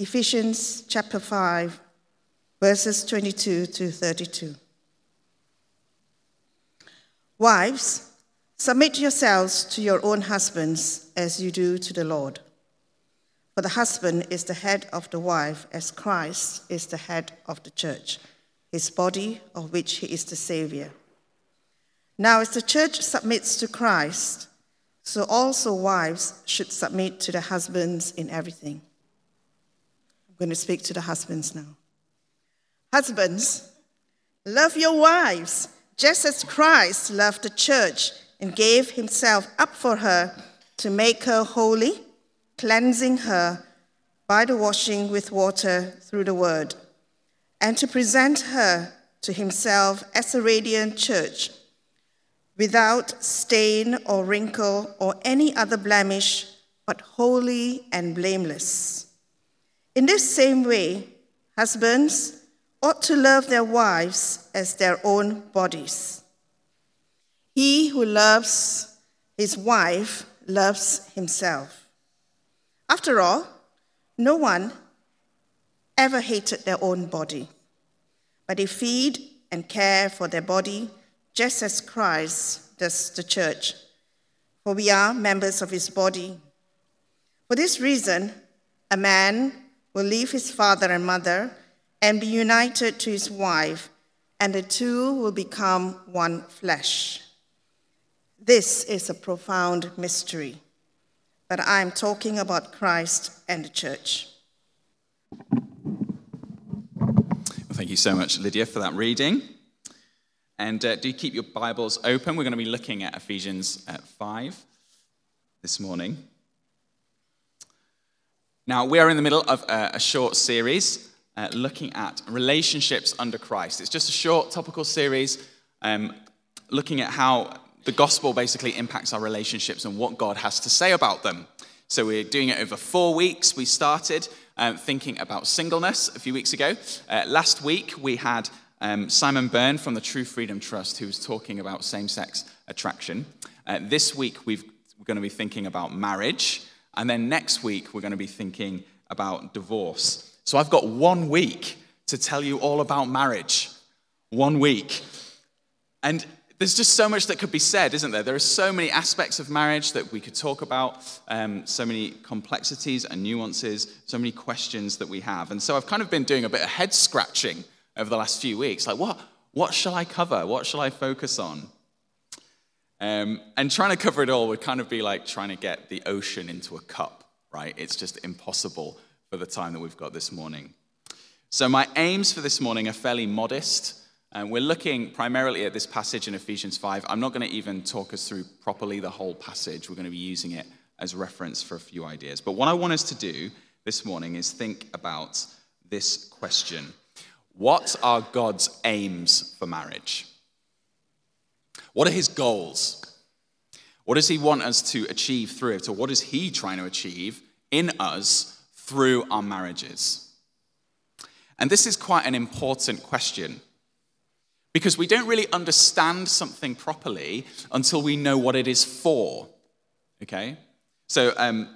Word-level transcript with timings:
Ephesians 0.00 0.80
chapter 0.88 1.20
5, 1.20 1.78
verses 2.58 3.04
22 3.04 3.66
to 3.66 3.90
32. 3.90 4.54
Wives, 7.38 8.10
submit 8.56 8.98
yourselves 8.98 9.62
to 9.64 9.82
your 9.82 10.02
own 10.02 10.22
husbands 10.22 11.10
as 11.18 11.42
you 11.42 11.50
do 11.50 11.76
to 11.76 11.92
the 11.92 12.02
Lord. 12.02 12.40
For 13.54 13.60
the 13.60 13.68
husband 13.68 14.26
is 14.30 14.44
the 14.44 14.54
head 14.54 14.86
of 14.90 15.10
the 15.10 15.20
wife, 15.20 15.66
as 15.70 15.90
Christ 15.90 16.62
is 16.70 16.86
the 16.86 16.96
head 16.96 17.32
of 17.44 17.62
the 17.62 17.70
church, 17.70 18.18
his 18.72 18.88
body, 18.88 19.42
of 19.54 19.70
which 19.70 19.96
he 19.96 20.06
is 20.06 20.24
the 20.24 20.34
Savior. 20.34 20.92
Now, 22.16 22.40
as 22.40 22.48
the 22.48 22.62
church 22.62 23.02
submits 23.02 23.56
to 23.56 23.68
Christ, 23.68 24.48
so 25.02 25.26
also 25.28 25.74
wives 25.74 26.40
should 26.46 26.72
submit 26.72 27.20
to 27.20 27.32
their 27.32 27.42
husbands 27.42 28.12
in 28.12 28.30
everything. 28.30 28.80
I'm 30.40 30.46
going 30.46 30.50
to 30.50 30.56
speak 30.56 30.82
to 30.84 30.94
the 30.94 31.02
husbands 31.02 31.54
now. 31.54 31.76
Husbands, 32.94 33.70
love 34.46 34.74
your 34.74 34.98
wives 34.98 35.68
just 35.98 36.24
as 36.24 36.44
Christ 36.44 37.10
loved 37.10 37.42
the 37.42 37.50
church 37.50 38.12
and 38.40 38.56
gave 38.56 38.92
himself 38.92 39.46
up 39.58 39.74
for 39.74 39.96
her 39.96 40.34
to 40.78 40.88
make 40.88 41.24
her 41.24 41.44
holy 41.44 42.00
cleansing 42.56 43.18
her 43.18 43.62
by 44.26 44.46
the 44.46 44.56
washing 44.56 45.10
with 45.10 45.30
water 45.30 45.92
through 46.00 46.24
the 46.24 46.32
word, 46.32 46.74
and 47.60 47.76
to 47.76 47.86
present 47.86 48.40
her 48.40 48.94
to 49.20 49.34
himself 49.34 50.02
as 50.14 50.34
a 50.34 50.40
radiant 50.40 50.96
church, 50.96 51.50
without 52.56 53.22
stain 53.22 53.98
or 54.06 54.24
wrinkle 54.24 54.94
or 54.98 55.16
any 55.22 55.54
other 55.54 55.76
blemish, 55.76 56.46
but 56.86 57.02
holy 57.02 57.84
and 57.92 58.14
blameless. 58.14 59.09
In 59.94 60.06
this 60.06 60.34
same 60.34 60.62
way, 60.62 61.08
husbands 61.56 62.40
ought 62.82 63.02
to 63.02 63.16
love 63.16 63.48
their 63.48 63.64
wives 63.64 64.48
as 64.54 64.74
their 64.74 64.98
own 65.04 65.40
bodies. 65.52 66.22
He 67.54 67.88
who 67.88 68.04
loves 68.04 68.96
his 69.36 69.56
wife 69.56 70.26
loves 70.46 71.08
himself. 71.14 71.86
After 72.88 73.20
all, 73.20 73.46
no 74.18 74.36
one 74.36 74.72
ever 75.96 76.20
hated 76.20 76.64
their 76.64 76.82
own 76.82 77.06
body, 77.06 77.48
but 78.46 78.58
they 78.58 78.66
feed 78.66 79.18
and 79.50 79.68
care 79.68 80.10
for 80.10 80.28
their 80.28 80.42
body 80.42 80.90
just 81.32 81.62
as 81.62 81.80
Christ 81.80 82.76
does 82.78 83.10
the 83.10 83.22
church, 83.22 83.74
for 84.62 84.74
we 84.74 84.90
are 84.90 85.14
members 85.14 85.62
of 85.62 85.70
his 85.70 85.88
body. 85.88 86.38
For 87.48 87.56
this 87.56 87.80
reason, 87.80 88.32
a 88.90 88.96
man 88.96 89.52
will 89.94 90.04
leave 90.04 90.30
his 90.30 90.50
father 90.50 90.90
and 90.90 91.04
mother 91.04 91.50
and 92.02 92.20
be 92.20 92.26
united 92.26 92.98
to 93.00 93.10
his 93.10 93.30
wife, 93.30 93.90
and 94.38 94.54
the 94.54 94.62
two 94.62 95.14
will 95.14 95.32
become 95.32 95.92
one 96.06 96.42
flesh. 96.42 97.20
This 98.38 98.84
is 98.84 99.10
a 99.10 99.14
profound 99.14 99.90
mystery 99.98 100.60
but 101.50 101.60
I'm 101.66 101.90
talking 101.90 102.38
about 102.38 102.70
Christ 102.72 103.32
and 103.48 103.64
the 103.64 103.68
church. 103.68 104.28
Well, 106.96 107.72
thank 107.72 107.90
you 107.90 107.96
so 107.96 108.14
much, 108.14 108.38
Lydia, 108.38 108.66
for 108.66 108.78
that 108.78 108.94
reading. 108.94 109.42
And 110.60 110.82
uh, 110.84 110.94
do 110.94 111.12
keep 111.12 111.34
your 111.34 111.42
Bibles 111.42 111.98
open. 112.04 112.36
We're 112.36 112.44
going 112.44 112.52
to 112.52 112.56
be 112.56 112.66
looking 112.66 113.02
at 113.02 113.16
Ephesians 113.16 113.84
uh, 113.88 113.98
5 113.98 114.64
this 115.62 115.80
morning. 115.80 116.18
Now, 118.66 118.84
we 118.84 118.98
are 118.98 119.08
in 119.08 119.16
the 119.16 119.22
middle 119.22 119.42
of 119.48 119.64
a, 119.68 119.98
short 119.98 120.36
series 120.36 121.10
uh, 121.36 121.48
looking 121.52 121.92
at 121.94 122.20
relationships 122.28 123.14
under 123.18 123.38
Christ. 123.38 123.80
It's 123.80 123.88
just 123.88 124.08
a 124.08 124.12
short 124.12 124.50
topical 124.50 124.84
series 124.84 125.48
um, 125.82 126.14
looking 126.70 127.00
at 127.00 127.10
how 127.10 127.54
the 127.84 127.92
gospel 127.92 128.34
basically 128.34 128.76
impacts 128.76 129.12
our 129.12 129.20
relationships 129.20 129.86
and 129.86 129.96
what 129.96 130.18
God 130.18 130.36
has 130.36 130.60
to 130.60 130.70
say 130.70 130.92
about 130.92 131.22
them. 131.22 131.46
So 131.88 132.04
we're 132.04 132.22
doing 132.22 132.50
it 132.50 132.60
over 132.60 132.76
four 132.76 133.14
weeks. 133.14 133.56
We 133.56 133.64
started 133.64 134.28
um, 134.58 134.76
thinking 134.76 135.18
about 135.18 135.46
singleness 135.46 136.14
a 136.14 136.20
few 136.20 136.34
weeks 136.34 136.52
ago. 136.52 136.76
Uh, 137.08 137.24
last 137.26 137.62
week, 137.62 137.94
we 137.98 138.16
had 138.16 138.50
um, 138.82 139.08
Simon 139.08 139.48
Byrne 139.48 139.78
from 139.78 139.94
the 139.94 140.00
True 140.02 140.24
Freedom 140.24 140.60
Trust 140.60 140.98
who 140.98 141.06
was 141.06 141.18
talking 141.18 141.60
about 141.60 141.82
same 141.82 142.08
sex 142.08 142.44
attraction. 142.68 143.24
Uh, 143.66 143.78
this 143.80 144.14
week, 144.14 144.46
we 144.46 144.56
are 144.56 145.04
going 145.04 145.16
to 145.16 145.22
be 145.22 145.30
thinking 145.30 145.66
about 145.66 145.94
marriage. 145.94 146.62
And 146.94 147.08
then 147.08 147.28
next 147.28 147.62
week, 147.62 147.94
we're 147.94 148.00
going 148.00 148.10
to 148.10 148.16
be 148.16 148.26
thinking 148.26 148.84
about 149.08 149.54
divorce. 149.54 150.36
So 150.44 150.58
I've 150.58 150.70
got 150.70 150.86
one 150.86 151.28
week 151.28 151.76
to 152.06 152.18
tell 152.18 152.42
you 152.42 152.58
all 152.58 152.80
about 152.80 153.04
marriage. 153.04 153.70
One 154.30 154.58
week. 154.60 155.02
And 156.02 156.24
there's 156.58 156.74
just 156.74 156.92
so 156.92 157.08
much 157.08 157.26
that 157.28 157.38
could 157.38 157.50
be 157.50 157.58
said, 157.58 157.94
isn't 157.94 158.10
there? 158.10 158.22
There 158.22 158.34
are 158.34 158.38
so 158.38 158.70
many 158.70 158.90
aspects 158.90 159.40
of 159.40 159.48
marriage 159.48 159.92
that 159.92 160.12
we 160.12 160.20
could 160.20 160.34
talk 160.34 160.60
about, 160.60 160.96
um, 161.28 161.66
so 161.66 161.86
many 161.86 162.10
complexities 162.22 163.06
and 163.06 163.22
nuances, 163.22 164.00
so 164.04 164.18
many 164.18 164.30
questions 164.30 164.98
that 164.98 165.08
we 165.08 165.20
have. 165.20 165.50
And 165.50 165.62
so 165.62 165.74
I've 165.76 165.86
kind 165.86 166.02
of 166.02 166.10
been 166.10 166.24
doing 166.24 166.44
a 166.44 166.50
bit 166.50 166.60
of 166.60 166.68
head 166.68 166.92
scratching 166.92 167.64
over 167.96 168.10
the 168.10 168.16
last 168.18 168.42
few 168.42 168.58
weeks. 168.58 168.86
Like, 168.86 168.98
what, 168.98 169.18
what 169.52 169.72
shall 169.72 169.94
I 169.94 170.04
cover? 170.04 170.44
What 170.46 170.66
shall 170.66 170.80
I 170.80 170.90
focus 170.90 171.38
on? 171.38 171.68
Um, 173.00 173.40
and 173.56 173.70
trying 173.70 173.90
to 173.90 173.96
cover 173.96 174.22
it 174.22 174.28
all 174.28 174.48
would 174.48 174.60
kind 174.60 174.80
of 174.80 174.88
be 174.88 175.00
like 175.00 175.24
trying 175.24 175.48
to 175.48 175.56
get 175.56 175.88
the 175.88 176.02
ocean 176.04 176.48
into 176.50 176.76
a 176.76 176.80
cup, 176.80 177.24
right? 177.52 177.74
It's 177.76 177.96
just 177.96 178.22
impossible 178.24 178.98
for 179.30 179.36
the 179.36 179.46
time 179.46 179.72
that 179.72 179.80
we've 179.80 179.96
got 179.96 180.12
this 180.12 180.30
morning. 180.30 180.74
So, 181.48 181.68
my 181.68 181.88
aims 181.96 182.32
for 182.32 182.40
this 182.40 182.60
morning 182.60 182.88
are 182.88 182.92
fairly 182.92 183.26
modest. 183.26 183.96
And 184.32 184.48
we're 184.48 184.60
looking 184.60 185.10
primarily 185.10 185.64
at 185.64 185.72
this 185.72 185.86
passage 185.86 186.28
in 186.28 186.34
Ephesians 186.34 186.78
5. 186.78 187.04
I'm 187.08 187.18
not 187.18 187.32
going 187.32 187.48
to 187.48 187.52
even 187.52 187.82
talk 187.82 188.14
us 188.14 188.28
through 188.28 188.44
properly 188.62 189.00
the 189.00 189.10
whole 189.10 189.34
passage. 189.34 189.90
We're 189.90 189.96
going 189.96 190.04
to 190.04 190.10
be 190.10 190.16
using 190.16 190.52
it 190.52 190.66
as 191.00 191.16
reference 191.16 191.64
for 191.64 191.74
a 191.74 191.80
few 191.80 192.04
ideas. 192.04 192.40
But 192.40 192.52
what 192.52 192.68
I 192.68 192.72
want 192.72 192.92
us 192.92 193.02
to 193.04 193.16
do 193.16 193.50
this 193.84 194.04
morning 194.04 194.36
is 194.36 194.52
think 194.52 194.86
about 194.94 195.44
this 195.88 196.28
question 196.28 196.92
What 197.56 197.96
are 198.04 198.24
God's 198.30 198.80
aims 198.84 199.56
for 199.58 199.66
marriage? 199.66 200.29
What 201.92 202.08
are 202.08 202.12
his 202.12 202.28
goals? 202.28 203.06
What 204.04 204.14
does 204.14 204.28
he 204.28 204.38
want 204.38 204.62
us 204.62 204.82
to 204.92 205.06
achieve 205.08 205.50
through 205.50 205.76
it? 205.76 205.88
Or 205.88 205.92
what 205.92 206.10
is 206.10 206.20
he 206.20 206.50
trying 206.50 206.78
to 206.78 206.84
achieve 206.84 207.40
in 207.70 207.92
us 208.00 208.60
through 208.74 209.24
our 209.30 209.42
marriages? 209.42 210.32
And 211.58 211.70
this 211.70 211.86
is 211.86 211.96
quite 211.96 212.26
an 212.26 212.34
important 212.34 213.02
question 213.02 213.60
because 214.72 214.96
we 214.96 215.06
don't 215.06 215.26
really 215.26 215.46
understand 215.52 216.28
something 216.28 216.74
properly 216.74 217.46
until 217.72 218.02
we 218.02 218.16
know 218.16 218.38
what 218.38 218.56
it 218.56 218.66
is 218.66 218.84
for. 218.84 219.48
Okay? 220.22 220.56
So 221.08 221.32
um, 221.36 221.68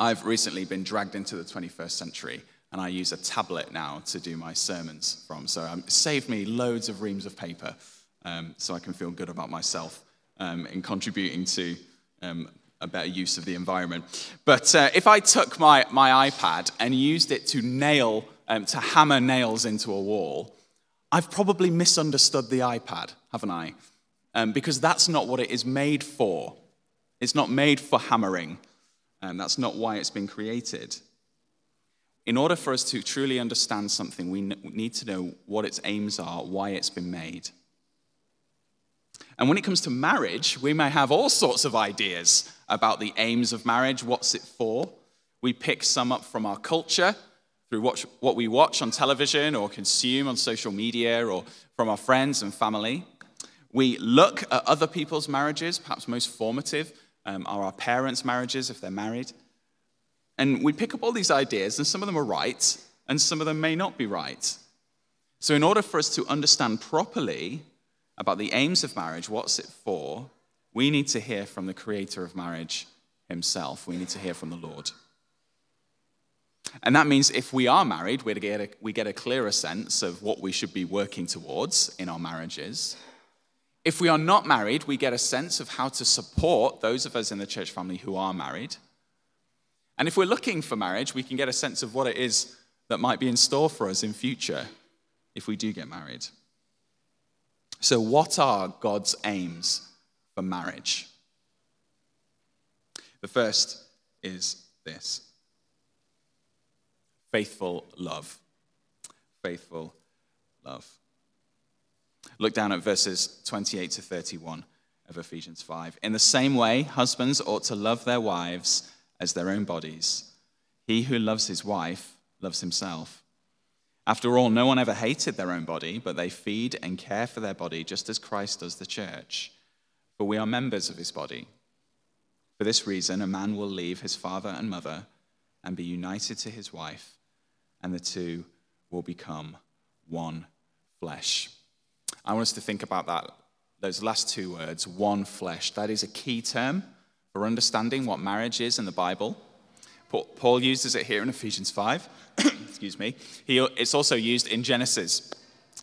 I've 0.00 0.24
recently 0.24 0.64
been 0.64 0.82
dragged 0.82 1.14
into 1.14 1.36
the 1.36 1.44
21st 1.44 1.90
century, 1.90 2.42
and 2.72 2.80
I 2.80 2.88
use 2.88 3.12
a 3.12 3.16
tablet 3.16 3.72
now 3.72 4.02
to 4.06 4.18
do 4.18 4.36
my 4.36 4.52
sermons 4.52 5.24
from. 5.28 5.46
So 5.46 5.62
um, 5.62 5.80
it 5.80 5.92
saved 5.92 6.28
me 6.28 6.44
loads 6.44 6.88
of 6.88 7.02
reams 7.02 7.26
of 7.26 7.36
paper 7.36 7.74
um, 8.24 8.54
so 8.58 8.74
I 8.74 8.78
can 8.78 8.92
feel 8.92 9.10
good 9.10 9.28
about 9.28 9.50
myself 9.50 10.02
um, 10.38 10.66
in 10.66 10.82
contributing 10.82 11.44
to 11.44 11.76
um, 12.22 12.48
a 12.80 12.86
better 12.86 13.06
use 13.06 13.38
of 13.38 13.44
the 13.44 13.54
environment. 13.54 14.04
But 14.44 14.74
uh, 14.74 14.90
if 14.94 15.06
I 15.06 15.20
took 15.20 15.58
my, 15.58 15.84
my 15.90 16.30
iPad 16.30 16.70
and 16.80 16.94
used 16.94 17.32
it 17.32 17.46
to 17.48 17.62
nail, 17.62 18.24
um, 18.48 18.64
to 18.66 18.78
hammer 18.78 19.20
nails 19.20 19.64
into 19.64 19.92
a 19.92 20.00
wall, 20.00 20.54
I've 21.10 21.30
probably 21.30 21.70
misunderstood 21.70 22.50
the 22.50 22.60
iPad, 22.60 23.14
haven't 23.32 23.50
I? 23.50 23.74
Um, 24.34 24.52
because 24.52 24.80
that's 24.80 25.08
not 25.08 25.28
what 25.28 25.40
it 25.40 25.50
is 25.50 25.64
made 25.64 26.02
for. 26.02 26.56
It's 27.20 27.34
not 27.34 27.50
made 27.50 27.78
for 27.78 27.98
hammering, 28.00 28.58
and 29.22 29.38
that's 29.38 29.56
not 29.56 29.76
why 29.76 29.96
it's 29.96 30.10
been 30.10 30.26
created. 30.26 30.96
In 32.26 32.36
order 32.36 32.56
for 32.56 32.72
us 32.72 32.84
to 32.84 33.02
truly 33.02 33.38
understand 33.38 33.90
something, 33.90 34.30
we 34.30 34.40
need 34.40 34.94
to 34.94 35.06
know 35.06 35.34
what 35.46 35.64
its 35.64 35.80
aims 35.84 36.18
are, 36.18 36.42
why 36.42 36.70
it's 36.70 36.90
been 36.90 37.10
made. 37.10 37.50
And 39.38 39.48
when 39.48 39.58
it 39.58 39.64
comes 39.64 39.80
to 39.82 39.90
marriage, 39.90 40.60
we 40.60 40.72
may 40.72 40.90
have 40.90 41.10
all 41.10 41.28
sorts 41.28 41.64
of 41.64 41.74
ideas 41.74 42.52
about 42.68 43.00
the 43.00 43.12
aims 43.16 43.52
of 43.52 43.66
marriage, 43.66 44.04
what's 44.04 44.34
it 44.34 44.42
for. 44.42 44.88
We 45.42 45.52
pick 45.52 45.82
some 45.82 46.12
up 46.12 46.24
from 46.24 46.46
our 46.46 46.56
culture, 46.56 47.14
through 47.70 47.80
what 48.20 48.36
we 48.36 48.46
watch 48.46 48.82
on 48.82 48.90
television 48.90 49.56
or 49.56 49.68
consume 49.68 50.28
on 50.28 50.36
social 50.36 50.70
media 50.70 51.26
or 51.26 51.44
from 51.76 51.88
our 51.88 51.96
friends 51.96 52.42
and 52.42 52.54
family. 52.54 53.04
We 53.72 53.98
look 53.98 54.42
at 54.44 54.64
other 54.66 54.86
people's 54.86 55.28
marriages, 55.28 55.78
perhaps 55.78 56.06
most 56.06 56.28
formative 56.28 56.92
um, 57.26 57.44
are 57.48 57.62
our 57.62 57.72
parents' 57.72 58.24
marriages 58.24 58.70
if 58.70 58.80
they're 58.80 58.90
married. 58.90 59.32
And 60.38 60.62
we 60.62 60.72
pick 60.72 60.94
up 60.94 61.02
all 61.02 61.12
these 61.12 61.30
ideas, 61.30 61.78
and 61.78 61.86
some 61.86 62.02
of 62.02 62.06
them 62.06 62.18
are 62.18 62.24
right, 62.24 62.76
and 63.08 63.20
some 63.20 63.40
of 63.40 63.46
them 63.46 63.60
may 63.60 63.74
not 63.74 63.96
be 63.96 64.06
right. 64.06 64.56
So, 65.40 65.54
in 65.54 65.62
order 65.62 65.82
for 65.82 65.98
us 65.98 66.14
to 66.16 66.26
understand 66.26 66.80
properly 66.80 67.62
about 68.16 68.38
the 68.38 68.52
aims 68.52 68.84
of 68.84 68.96
marriage, 68.96 69.28
what's 69.28 69.58
it 69.58 69.66
for, 69.66 70.30
we 70.72 70.90
need 70.90 71.08
to 71.08 71.20
hear 71.20 71.46
from 71.46 71.66
the 71.66 71.74
creator 71.74 72.24
of 72.24 72.34
marriage 72.34 72.86
himself. 73.28 73.86
We 73.86 73.96
need 73.96 74.08
to 74.08 74.18
hear 74.18 74.34
from 74.34 74.50
the 74.50 74.56
Lord. 74.56 74.90
And 76.82 76.96
that 76.96 77.06
means 77.06 77.30
if 77.30 77.52
we 77.52 77.68
are 77.68 77.84
married, 77.84 78.22
we 78.22 78.34
get, 78.34 78.60
a, 78.60 78.68
we 78.80 78.92
get 78.92 79.06
a 79.06 79.12
clearer 79.12 79.52
sense 79.52 80.02
of 80.02 80.22
what 80.22 80.40
we 80.40 80.50
should 80.50 80.74
be 80.74 80.84
working 80.84 81.26
towards 81.26 81.94
in 81.98 82.08
our 82.08 82.18
marriages. 82.18 82.96
If 83.84 84.00
we 84.00 84.08
are 84.08 84.18
not 84.18 84.46
married, 84.46 84.84
we 84.84 84.96
get 84.96 85.12
a 85.12 85.18
sense 85.18 85.60
of 85.60 85.68
how 85.68 85.88
to 85.90 86.04
support 86.04 86.80
those 86.80 87.06
of 87.06 87.16
us 87.16 87.30
in 87.30 87.38
the 87.38 87.46
church 87.46 87.70
family 87.70 87.98
who 87.98 88.16
are 88.16 88.34
married. 88.34 88.76
And 89.98 90.08
if 90.08 90.16
we're 90.16 90.24
looking 90.24 90.62
for 90.62 90.74
marriage, 90.74 91.14
we 91.14 91.22
can 91.22 91.36
get 91.36 91.48
a 91.48 91.52
sense 91.52 91.82
of 91.82 91.94
what 91.94 92.06
it 92.06 92.16
is 92.16 92.56
that 92.88 92.98
might 92.98 93.20
be 93.20 93.28
in 93.28 93.36
store 93.36 93.70
for 93.70 93.88
us 93.88 94.02
in 94.02 94.12
future 94.12 94.66
if 95.34 95.46
we 95.46 95.56
do 95.56 95.72
get 95.72 95.88
married. 95.88 96.26
So, 97.80 98.00
what 98.00 98.38
are 98.38 98.74
God's 98.80 99.14
aims 99.24 99.88
for 100.34 100.42
marriage? 100.42 101.08
The 103.20 103.28
first 103.28 103.82
is 104.22 104.62
this 104.84 105.22
faithful 107.32 107.84
love. 107.96 108.38
Faithful 109.42 109.92
love. 110.64 110.86
Look 112.38 112.54
down 112.54 112.70
at 112.70 112.80
verses 112.80 113.40
28 113.44 113.90
to 113.92 114.02
31 114.02 114.64
of 115.08 115.18
Ephesians 115.18 115.62
5. 115.62 115.98
In 116.02 116.12
the 116.12 116.18
same 116.20 116.54
way, 116.54 116.82
husbands 116.82 117.40
ought 117.40 117.64
to 117.64 117.74
love 117.74 118.04
their 118.04 118.20
wives 118.20 118.88
as 119.18 119.32
their 119.32 119.50
own 119.50 119.64
bodies. 119.64 120.30
He 120.86 121.02
who 121.02 121.18
loves 121.18 121.48
his 121.48 121.64
wife 121.64 122.14
loves 122.40 122.60
himself. 122.60 123.23
After 124.06 124.36
all, 124.36 124.50
no 124.50 124.66
one 124.66 124.78
ever 124.78 124.92
hated 124.92 125.36
their 125.36 125.50
own 125.50 125.64
body, 125.64 125.98
but 125.98 126.16
they 126.16 126.28
feed 126.28 126.78
and 126.82 126.98
care 126.98 127.26
for 127.26 127.40
their 127.40 127.54
body 127.54 127.84
just 127.84 128.08
as 128.08 128.18
Christ 128.18 128.60
does 128.60 128.76
the 128.76 128.86
church. 128.86 129.52
For 130.18 130.26
we 130.26 130.36
are 130.36 130.46
members 130.46 130.90
of 130.90 130.96
his 130.96 131.10
body. 131.10 131.48
For 132.58 132.64
this 132.64 132.86
reason, 132.86 133.22
a 133.22 133.26
man 133.26 133.56
will 133.56 133.68
leave 133.68 134.00
his 134.00 134.14
father 134.14 134.50
and 134.50 134.68
mother 134.68 135.06
and 135.64 135.74
be 135.74 135.84
united 135.84 136.38
to 136.38 136.50
his 136.50 136.72
wife, 136.72 137.16
and 137.82 137.94
the 137.94 138.00
two 138.00 138.44
will 138.90 139.02
become 139.02 139.56
one 140.08 140.46
flesh. 141.00 141.50
I 142.24 142.32
want 142.34 142.42
us 142.42 142.52
to 142.52 142.60
think 142.60 142.82
about 142.82 143.06
that, 143.06 143.30
those 143.80 144.02
last 144.02 144.28
two 144.28 144.52
words, 144.52 144.86
one 144.86 145.24
flesh. 145.24 145.70
That 145.72 145.90
is 145.90 146.02
a 146.02 146.08
key 146.08 146.42
term 146.42 146.84
for 147.32 147.46
understanding 147.46 148.04
what 148.04 148.20
marriage 148.20 148.60
is 148.60 148.78
in 148.78 148.84
the 148.84 148.92
Bible. 148.92 149.36
Paul 150.10 150.62
uses 150.62 150.94
it 150.94 151.06
here 151.06 151.22
in 151.22 151.28
Ephesians 151.28 151.70
5. 151.70 152.08
Excuse 152.84 152.98
me. 152.98 153.16
He, 153.46 153.66
it's 153.78 153.94
also 153.94 154.14
used 154.14 154.46
in 154.46 154.62
Genesis, 154.62 155.32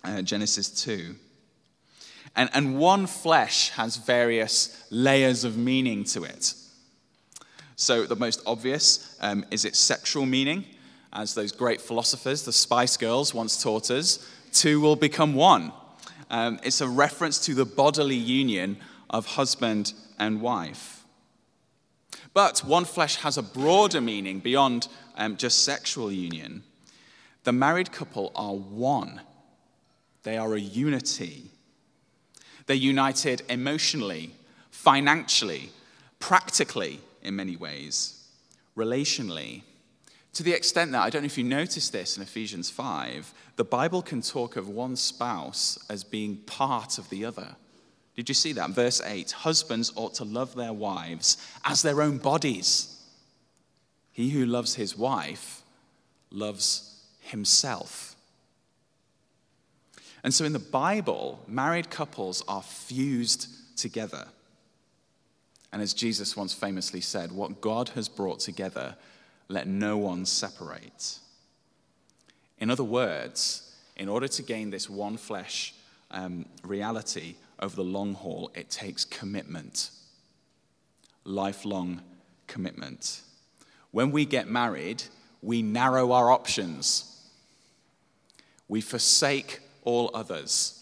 uh, 0.03 0.21
Genesis 0.21 0.69
2. 0.83 1.15
And, 2.36 2.48
and 2.53 2.77
one 2.77 3.07
flesh 3.07 3.71
has 3.71 3.98
various 3.98 4.86
layers 4.92 5.44
of 5.44 5.57
meaning 5.57 6.03
to 6.03 6.24
it. 6.24 6.53
So, 7.75 8.06
the 8.06 8.15
most 8.15 8.44
obvious 8.45 9.18
um, 9.19 9.44
is 9.50 9.65
its 9.65 9.80
sexual 9.80 10.27
meaning, 10.27 10.63
as 11.12 11.33
those 11.33 11.51
great 11.51 11.81
philosophers, 11.81 12.45
the 12.45 12.53
Spice 12.53 12.98
Girls, 12.98 13.33
once 13.33 13.63
taught 13.63 13.89
us 13.89 14.24
two 14.53 14.80
will 14.80 14.95
become 14.95 15.33
one. 15.33 15.71
Um, 16.30 16.59
it's 16.62 16.81
a 16.81 16.88
reference 16.88 17.44
to 17.45 17.56
the 17.56 17.65
bodily 17.65 18.15
union 18.15 18.77
of 19.09 19.25
husband 19.25 19.94
and 20.19 20.39
wife. 20.39 21.03
But 22.36 22.59
one 22.59 22.86
flesh 22.86 23.15
has 23.15 23.39
a 23.39 23.44
broader 23.44 24.01
meaning 24.01 24.39
beyond 24.39 24.88
um, 25.15 25.36
just 25.36 25.63
sexual 25.63 26.12
union. 26.12 26.62
The 27.43 27.53
married 27.53 27.91
couple 27.91 28.31
are 28.35 28.53
one, 28.53 29.21
they 30.23 30.38
are 30.38 30.53
a 30.53 30.59
unity. 30.59 31.51
They're 32.67 32.75
united 32.75 33.41
emotionally, 33.49 34.31
financially, 34.69 35.71
practically, 36.19 36.99
in 37.23 37.35
many 37.35 37.55
ways, 37.55 38.27
relationally. 38.77 39.63
To 40.33 40.43
the 40.43 40.53
extent 40.53 40.91
that, 40.91 41.01
I 41.01 41.09
don't 41.09 41.23
know 41.23 41.27
if 41.27 41.38
you 41.38 41.43
noticed 41.43 41.91
this 41.91 42.15
in 42.15 42.23
Ephesians 42.23 42.69
5, 42.69 43.33
the 43.55 43.63
Bible 43.63 44.01
can 44.01 44.21
talk 44.21 44.55
of 44.55 44.69
one 44.69 44.95
spouse 44.95 45.83
as 45.89 46.03
being 46.03 46.38
part 46.38 46.97
of 46.97 47.09
the 47.09 47.25
other. 47.25 47.55
Did 48.15 48.29
you 48.29 48.35
see 48.35 48.53
that? 48.53 48.69
Verse 48.69 49.01
8 49.01 49.31
Husbands 49.31 49.91
ought 49.95 50.13
to 50.15 50.23
love 50.23 50.55
their 50.55 50.73
wives 50.73 51.38
as 51.65 51.81
their 51.81 52.01
own 52.01 52.17
bodies. 52.17 53.01
He 54.11 54.29
who 54.29 54.45
loves 54.45 54.75
his 54.75 54.97
wife 54.97 55.63
loves 56.29 56.90
himself. 57.21 58.15
And 60.23 60.33
so 60.33 60.45
in 60.45 60.53
the 60.53 60.59
Bible, 60.59 61.39
married 61.47 61.89
couples 61.89 62.44
are 62.47 62.62
fused 62.62 63.47
together. 63.77 64.27
And 65.71 65.81
as 65.81 65.94
Jesus 65.94 66.35
once 66.35 66.53
famously 66.53 67.01
said, 67.01 67.31
what 67.31 67.62
God 67.62 67.89
has 67.89 68.09
brought 68.09 68.39
together, 68.39 68.95
let 69.47 69.68
no 69.68 69.97
one 69.97 70.25
separate. 70.25 71.18
In 72.59 72.69
other 72.69 72.83
words, 72.83 73.74
in 73.95 74.09
order 74.09 74.27
to 74.27 74.44
gain 74.44 74.69
this 74.69 74.89
one 74.89 75.17
flesh 75.17 75.74
um, 76.12 76.45
reality 76.63 77.35
over 77.59 77.75
the 77.75 77.83
long 77.83 78.13
haul, 78.13 78.51
it 78.53 78.69
takes 78.69 79.06
commitment, 79.06 79.91
lifelong 81.24 82.01
commitment. 82.47 83.21
When 83.91 84.12
we 84.12 84.25
get 84.25 84.47
married, 84.47 85.03
we 85.41 85.62
narrow 85.62 86.12
our 86.12 86.31
options. 86.31 87.11
We 88.71 88.79
forsake 88.79 89.59
all 89.83 90.12
others, 90.13 90.81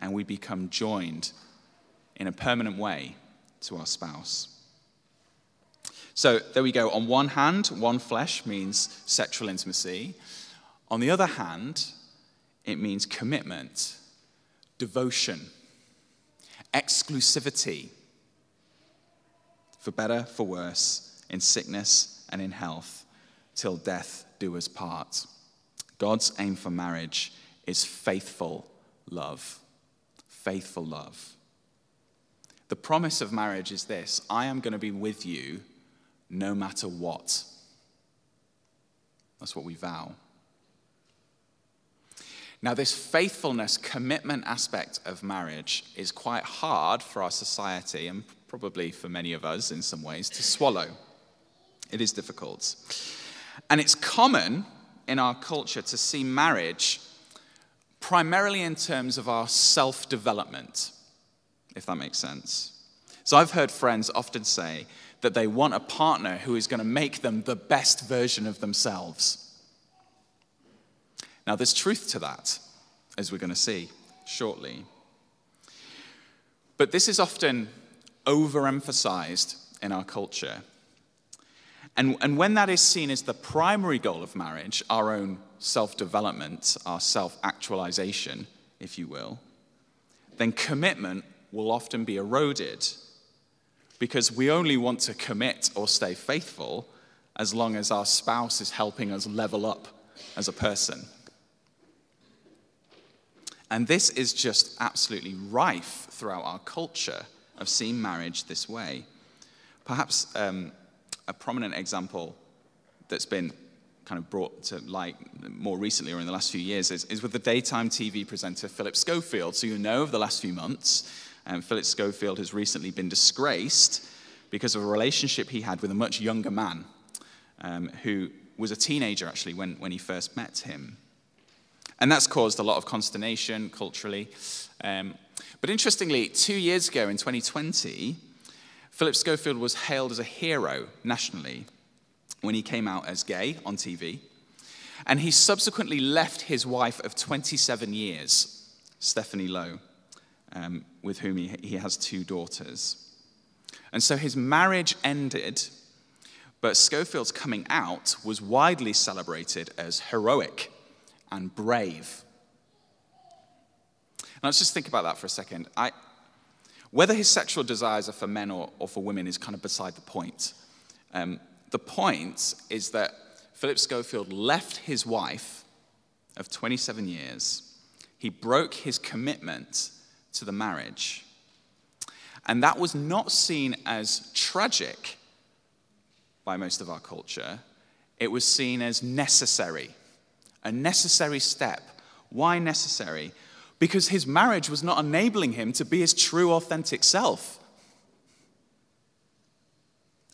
and 0.00 0.14
we 0.14 0.24
become 0.24 0.70
joined 0.70 1.30
in 2.16 2.26
a 2.26 2.32
permanent 2.32 2.78
way 2.78 3.16
to 3.60 3.76
our 3.76 3.84
spouse. 3.84 4.48
So 6.14 6.38
there 6.38 6.62
we 6.62 6.72
go. 6.72 6.88
On 6.88 7.06
one 7.06 7.28
hand, 7.28 7.66
one 7.66 7.98
flesh 7.98 8.46
means 8.46 9.02
sexual 9.04 9.50
intimacy. 9.50 10.14
On 10.90 11.00
the 11.00 11.10
other 11.10 11.26
hand, 11.26 11.84
it 12.64 12.78
means 12.78 13.04
commitment, 13.04 13.98
devotion, 14.78 15.40
exclusivity, 16.72 17.90
for 19.80 19.90
better, 19.90 20.22
for 20.22 20.46
worse, 20.46 21.22
in 21.28 21.40
sickness 21.40 22.24
and 22.30 22.40
in 22.40 22.52
health, 22.52 23.04
till 23.54 23.76
death 23.76 24.24
do 24.38 24.56
us 24.56 24.66
part. 24.66 25.26
God's 25.98 26.32
aim 26.38 26.56
for 26.56 26.70
marriage 26.70 27.32
is 27.66 27.84
faithful 27.84 28.66
love. 29.10 29.58
Faithful 30.28 30.84
love. 30.84 31.32
The 32.68 32.76
promise 32.76 33.20
of 33.20 33.32
marriage 33.32 33.72
is 33.72 33.84
this 33.84 34.20
I 34.28 34.46
am 34.46 34.60
going 34.60 34.72
to 34.72 34.78
be 34.78 34.90
with 34.90 35.24
you 35.24 35.60
no 36.28 36.54
matter 36.54 36.88
what. 36.88 37.44
That's 39.38 39.54
what 39.54 39.64
we 39.64 39.74
vow. 39.74 40.12
Now, 42.62 42.74
this 42.74 42.92
faithfulness, 42.92 43.76
commitment 43.76 44.44
aspect 44.46 44.98
of 45.04 45.22
marriage 45.22 45.84
is 45.94 46.10
quite 46.10 46.42
hard 46.42 47.02
for 47.02 47.22
our 47.22 47.30
society 47.30 48.08
and 48.08 48.24
probably 48.48 48.90
for 48.90 49.08
many 49.08 49.34
of 49.34 49.44
us 49.44 49.70
in 49.70 49.82
some 49.82 50.02
ways 50.02 50.30
to 50.30 50.42
swallow. 50.42 50.88
It 51.90 52.00
is 52.00 52.12
difficult. 52.12 52.74
And 53.68 53.80
it's 53.80 53.94
common 53.94 54.64
in 55.08 55.18
our 55.18 55.34
culture 55.34 55.82
to 55.82 55.96
see 55.96 56.24
marriage 56.24 57.00
primarily 58.00 58.62
in 58.62 58.74
terms 58.74 59.18
of 59.18 59.28
our 59.28 59.48
self 59.48 60.08
development, 60.08 60.92
if 61.74 61.86
that 61.86 61.96
makes 61.96 62.18
sense. 62.18 62.72
So 63.24 63.36
I've 63.36 63.50
heard 63.50 63.70
friends 63.70 64.10
often 64.14 64.44
say, 64.44 64.86
that 65.20 65.34
they 65.34 65.46
want 65.46 65.74
a 65.74 65.80
partner 65.80 66.36
who 66.36 66.56
is 66.56 66.66
going 66.66 66.78
to 66.78 66.84
make 66.84 67.20
them 67.20 67.42
the 67.42 67.56
best 67.56 68.06
version 68.08 68.46
of 68.46 68.60
themselves. 68.60 69.42
Now, 71.46 71.56
there's 71.56 71.74
truth 71.74 72.08
to 72.10 72.18
that, 72.20 72.58
as 73.16 73.32
we're 73.32 73.38
going 73.38 73.50
to 73.50 73.56
see 73.56 73.88
shortly. 74.26 74.84
But 76.76 76.92
this 76.92 77.08
is 77.08 77.18
often 77.18 77.68
overemphasized 78.26 79.56
in 79.82 79.92
our 79.92 80.04
culture. 80.04 80.62
And, 81.96 82.16
and 82.20 82.36
when 82.36 82.54
that 82.54 82.68
is 82.68 82.80
seen 82.80 83.10
as 83.10 83.22
the 83.22 83.34
primary 83.34 83.98
goal 83.98 84.22
of 84.22 84.36
marriage, 84.36 84.82
our 84.90 85.14
own 85.14 85.38
self 85.58 85.96
development, 85.96 86.76
our 86.84 87.00
self 87.00 87.38
actualization, 87.42 88.46
if 88.80 88.98
you 88.98 89.06
will, 89.06 89.38
then 90.36 90.52
commitment 90.52 91.24
will 91.52 91.70
often 91.70 92.04
be 92.04 92.16
eroded 92.16 92.86
because 93.98 94.30
we 94.30 94.50
only 94.50 94.76
want 94.76 95.00
to 95.00 95.14
commit 95.14 95.70
or 95.74 95.88
stay 95.88 96.12
faithful 96.12 96.86
as 97.36 97.54
long 97.54 97.76
as 97.76 97.90
our 97.90 98.04
spouse 98.04 98.60
is 98.60 98.70
helping 98.70 99.10
us 99.10 99.26
level 99.26 99.64
up 99.64 99.88
as 100.36 100.48
a 100.48 100.52
person. 100.52 101.06
And 103.70 103.86
this 103.86 104.10
is 104.10 104.32
just 104.32 104.76
absolutely 104.80 105.34
rife 105.50 106.06
throughout 106.10 106.44
our 106.44 106.58
culture 106.60 107.24
of 107.58 107.68
seeing 107.68 108.00
marriage 108.00 108.44
this 108.44 108.68
way. 108.68 109.04
Perhaps 109.84 110.26
um, 110.36 110.72
a 111.28 111.32
prominent 111.32 111.74
example 111.74 112.36
that's 113.08 113.26
been 113.26 113.52
kind 114.04 114.18
of 114.18 114.30
brought 114.30 114.62
to 114.62 114.78
light 114.82 115.16
more 115.50 115.76
recently 115.76 116.12
or 116.12 116.20
in 116.20 116.26
the 116.26 116.32
last 116.32 116.52
few 116.52 116.60
years 116.60 116.90
is, 116.92 117.04
is 117.06 117.22
with 117.22 117.32
the 117.32 117.38
daytime 117.38 117.88
TV 117.88 118.26
presenter 118.26 118.68
Philip 118.68 118.96
Schofield. 118.96 119.56
So 119.56 119.66
you 119.66 119.78
know 119.78 120.02
of 120.02 120.12
the 120.12 120.18
last 120.18 120.40
few 120.40 120.52
months, 120.52 121.12
um, 121.46 121.60
Philip 121.60 121.84
Schofield 121.84 122.38
has 122.38 122.54
recently 122.54 122.92
been 122.92 123.08
disgraced 123.08 124.08
because 124.50 124.76
of 124.76 124.82
a 124.82 124.86
relationship 124.86 125.50
he 125.50 125.60
had 125.60 125.82
with 125.82 125.90
a 125.90 125.94
much 125.94 126.20
younger 126.20 126.52
man 126.52 126.84
um, 127.60 127.88
who 128.04 128.30
was 128.56 128.70
a 128.70 128.76
teenager 128.76 129.26
actually 129.26 129.54
when, 129.54 129.74
when 129.74 129.90
he 129.90 129.98
first 129.98 130.36
met 130.36 130.58
him. 130.58 130.96
And 131.98 132.12
that's 132.12 132.26
caused 132.26 132.58
a 132.58 132.62
lot 132.62 132.76
of 132.76 132.86
consternation 132.86 133.70
culturally. 133.70 134.28
Um, 134.84 135.14
but 135.60 135.70
interestingly, 135.70 136.28
two 136.28 136.54
years 136.54 136.88
ago 136.88 137.08
in 137.08 137.16
2020, 137.16 138.16
Philip 138.96 139.14
Schofield 139.14 139.58
was 139.58 139.74
hailed 139.74 140.10
as 140.10 140.18
a 140.18 140.24
hero 140.24 140.86
nationally 141.04 141.66
when 142.40 142.54
he 142.54 142.62
came 142.62 142.88
out 142.88 143.06
as 143.06 143.22
gay 143.24 143.58
on 143.66 143.76
TV. 143.76 144.20
And 145.06 145.20
he 145.20 145.30
subsequently 145.30 146.00
left 146.00 146.40
his 146.40 146.64
wife 146.64 146.98
of 147.00 147.14
27 147.14 147.92
years, 147.92 148.72
Stephanie 148.98 149.48
Lowe, 149.48 149.80
um, 150.54 150.86
with 151.02 151.18
whom 151.18 151.36
he, 151.36 151.54
he 151.62 151.76
has 151.76 151.98
two 151.98 152.24
daughters. 152.24 153.06
And 153.92 154.02
so 154.02 154.16
his 154.16 154.34
marriage 154.34 154.96
ended, 155.04 155.62
but 156.62 156.74
Schofield's 156.74 157.32
coming 157.32 157.66
out 157.68 158.16
was 158.24 158.40
widely 158.40 158.94
celebrated 158.94 159.68
as 159.76 160.00
heroic 160.00 160.72
and 161.30 161.54
brave. 161.54 162.24
And 164.20 164.44
let's 164.44 164.58
just 164.58 164.72
think 164.72 164.88
about 164.88 165.02
that 165.02 165.18
for 165.18 165.26
a 165.26 165.28
second. 165.28 165.68
I, 165.76 165.92
whether 166.96 167.12
his 167.12 167.28
sexual 167.28 167.62
desires 167.62 168.08
are 168.08 168.12
for 168.12 168.26
men 168.26 168.50
or, 168.50 168.70
or 168.78 168.88
for 168.88 169.02
women 169.02 169.26
is 169.26 169.36
kind 169.36 169.54
of 169.54 169.60
beside 169.60 169.94
the 169.94 170.00
point. 170.00 170.54
Um, 171.12 171.38
the 171.70 171.78
point 171.78 172.54
is 172.70 172.88
that 172.92 173.10
Philip 173.52 173.78
Schofield 173.78 174.32
left 174.32 174.78
his 174.78 175.04
wife 175.04 175.64
of 176.38 176.50
27 176.50 177.06
years. 177.06 177.74
He 178.16 178.30
broke 178.30 178.72
his 178.72 178.98
commitment 178.98 179.90
to 180.32 180.46
the 180.46 180.52
marriage. 180.52 181.26
And 182.46 182.62
that 182.62 182.78
was 182.78 182.94
not 182.94 183.30
seen 183.30 183.76
as 183.84 184.32
tragic 184.32 185.18
by 186.46 186.56
most 186.56 186.80
of 186.80 186.88
our 186.88 187.00
culture, 187.00 187.58
it 188.18 188.28
was 188.28 188.46
seen 188.46 188.80
as 188.80 189.02
necessary 189.02 189.90
a 190.64 190.72
necessary 190.72 191.40
step. 191.40 191.82
Why 192.30 192.58
necessary? 192.58 193.32
Because 193.78 194.08
his 194.08 194.26
marriage 194.26 194.70
was 194.70 194.82
not 194.82 195.04
enabling 195.04 195.52
him 195.52 195.72
to 195.74 195.84
be 195.84 196.00
his 196.00 196.14
true, 196.14 196.52
authentic 196.52 197.04
self. 197.04 197.58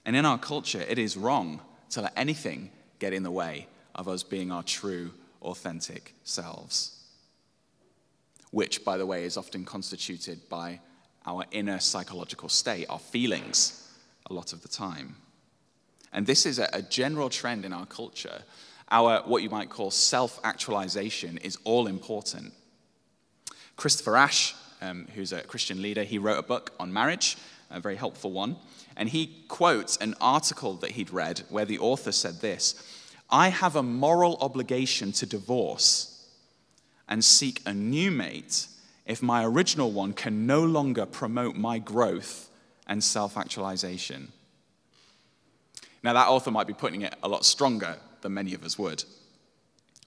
And 0.05 0.15
in 0.15 0.25
our 0.25 0.39
culture, 0.39 0.85
it 0.89 0.99
is 0.99 1.17
wrong 1.17 1.61
to 1.91 2.03
let 2.03 2.13
anything 2.17 2.71
get 2.99 3.13
in 3.13 3.23
the 3.23 3.31
way 3.31 3.67
of 3.95 4.09
us 4.09 4.23
being 4.23 4.53
our 4.53 4.63
true, 4.63 5.13
authentic 5.43 6.15
selves. 6.25 7.01
Which, 8.51 8.85
by 8.85 8.97
the 8.97 9.07
way, 9.07 9.25
is 9.25 9.37
often 9.37 9.65
constituted 9.65 10.49
by 10.49 10.81
our 11.27 11.45
inner 11.51 11.79
psychological 11.79 12.49
state, 12.49 12.87
our 12.89 12.99
feelings, 12.99 13.89
a 14.31 14.35
lot 14.35 14.53
of 14.53 14.63
the 14.63 14.69
time. 14.69 15.17
And 16.13 16.27
this 16.27 16.47
is 16.47 16.59
a, 16.59 16.83
general 16.83 17.31
trend 17.31 17.65
in 17.65 17.73
our 17.73 17.87
culture 17.87 18.43
our, 18.93 19.23
what 19.23 19.43
you 19.43 19.51
might 19.51 19.71
call 19.71 19.91
self 19.91 20.39
actualization, 20.45 21.39
is 21.39 21.59
all 21.65 21.87
important. 21.87 22.53
Christopher 23.77 24.17
Ash, 24.17 24.55
um, 24.81 25.07
who's 25.15 25.33
a 25.33 25.43
Christian 25.43 25.83
leader, 25.83 26.05
he 26.05 26.19
wrote 26.19 26.39
a 26.39 26.43
book 26.43 26.73
on 26.79 26.93
marriage, 26.93 27.37
a 27.71 27.81
very 27.81 27.97
helpful 27.97 28.33
one. 28.33 28.57
And 28.97 29.09
he 29.09 29.45
quotes 29.49 29.97
an 29.97 30.15
article 30.21 30.75
that 30.75 30.93
he'd 30.93 31.13
read 31.13 31.43
where 31.49 31.65
the 31.65 31.79
author 31.79 32.13
said 32.13 32.41
this 32.41 32.75
I 33.31 33.49
have 33.49 33.77
a 33.77 33.83
moral 33.83 34.37
obligation 34.41 35.13
to 35.13 35.27
divorce 35.27 36.29
and 37.09 37.25
seek 37.25 37.61
a 37.67 37.73
new 37.73 38.11
mate 38.11 38.67
if 39.07 39.23
my 39.23 39.45
original 39.45 39.91
one 39.91 40.13
can 40.13 40.47
no 40.47 40.63
longer 40.63 41.07
promote 41.07 41.57
my 41.57 41.79
growth 41.79 42.51
and 42.87 43.03
self 43.03 43.37
actualization. 43.37 44.33
Now, 46.03 46.13
that 46.15 46.29
author 46.29 46.51
might 46.51 46.67
be 46.67 46.75
putting 46.75 47.03
it 47.03 47.15
a 47.23 47.29
lot 47.29 47.45
stronger 47.45 47.97
than 48.23 48.35
many 48.35 48.55
of 48.55 48.65
us 48.65 48.79
would. 48.79 49.05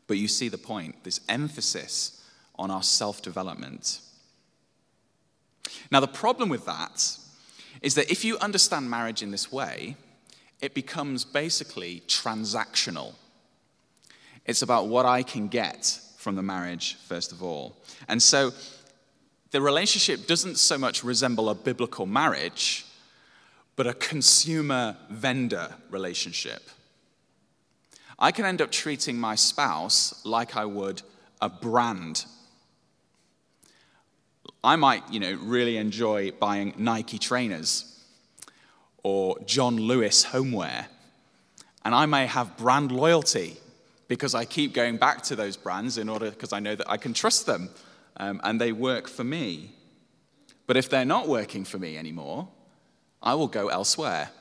But 0.08 0.18
you 0.18 0.28
see 0.28 0.50
the 0.50 0.58
point 0.58 1.04
this 1.04 1.22
emphasis 1.30 2.15
on 2.58 2.72
our 2.72 2.84
self 2.84 3.22
development. 3.22 4.00
Now, 5.92 6.00
the 6.00 6.08
problem 6.08 6.50
with 6.50 6.66
that 6.66 7.18
is 7.82 7.96
that 7.96 8.12
if 8.12 8.24
you 8.24 8.38
understand 8.40 8.90
marriage 8.90 9.22
in 9.22 9.32
this 9.32 9.52
way, 9.52 9.98
it 10.62 10.74
becomes 10.74 11.26
basically 11.26 12.02
transactional. 12.08 13.14
It's 14.46 14.62
about 14.62 14.88
what 14.88 15.06
I 15.06 15.24
can 15.24 15.48
get 15.48 16.00
from 16.18 16.36
the 16.36 16.44
marriage, 16.44 16.96
first 17.08 17.32
of 17.32 17.44
all. 17.44 17.78
And 18.08 18.22
so 18.22 18.52
the 19.52 19.62
relationship 19.62 20.28
doesn't 20.28 20.58
so 20.58 20.78
much 20.78 21.04
resemble 21.04 21.50
a 21.50 21.56
biblical 21.56 22.06
marriage, 22.06 22.86
but 23.76 23.88
a 23.88 23.94
consumer 23.94 24.98
vendor 25.10 25.76
relationship. 25.90 26.70
I 28.18 28.32
can 28.32 28.46
end 28.46 28.62
up 28.62 28.72
treating 28.72 29.18
my 29.20 29.36
spouse 29.36 30.26
like 30.26 30.56
I 30.56 30.66
would 30.66 31.02
a 31.42 31.50
brand. 31.50 32.26
I 34.66 34.76
might, 34.78 35.04
you 35.14 35.20
know, 35.20 35.34
really 35.44 35.78
enjoy 35.78 36.32
buying 36.32 36.74
Nike 36.76 37.20
trainers 37.20 38.04
or 39.04 39.38
John 39.46 39.78
Lewis 39.78 40.24
homeware. 40.24 40.88
And 41.84 41.94
I 41.94 42.08
may 42.08 42.26
have 42.26 42.58
brand 42.58 42.92
loyalty 42.92 43.58
because 44.08 44.34
I 44.34 44.46
keep 44.46 44.74
going 44.74 44.98
back 44.98 45.22
to 45.24 45.36
those 45.36 45.56
brands 45.56 46.00
in 46.00 46.10
order 46.10 46.32
because 46.32 46.52
I 46.52 46.60
know 46.60 46.76
that 46.76 46.90
I 46.90 46.98
can 46.98 47.14
trust 47.14 47.46
them 47.46 47.70
um, 48.18 48.42
and 48.44 48.60
they 48.60 48.72
work 48.72 49.08
for 49.08 49.24
me. 49.24 49.70
But 50.66 50.78
if 50.78 50.90
they're 50.90 51.06
not 51.06 51.28
working 51.28 51.64
for 51.64 51.78
me 51.78 51.96
anymore, 51.96 52.48
I 53.22 53.36
will 53.36 53.48
go 53.48 53.68
elsewhere. 53.68 54.32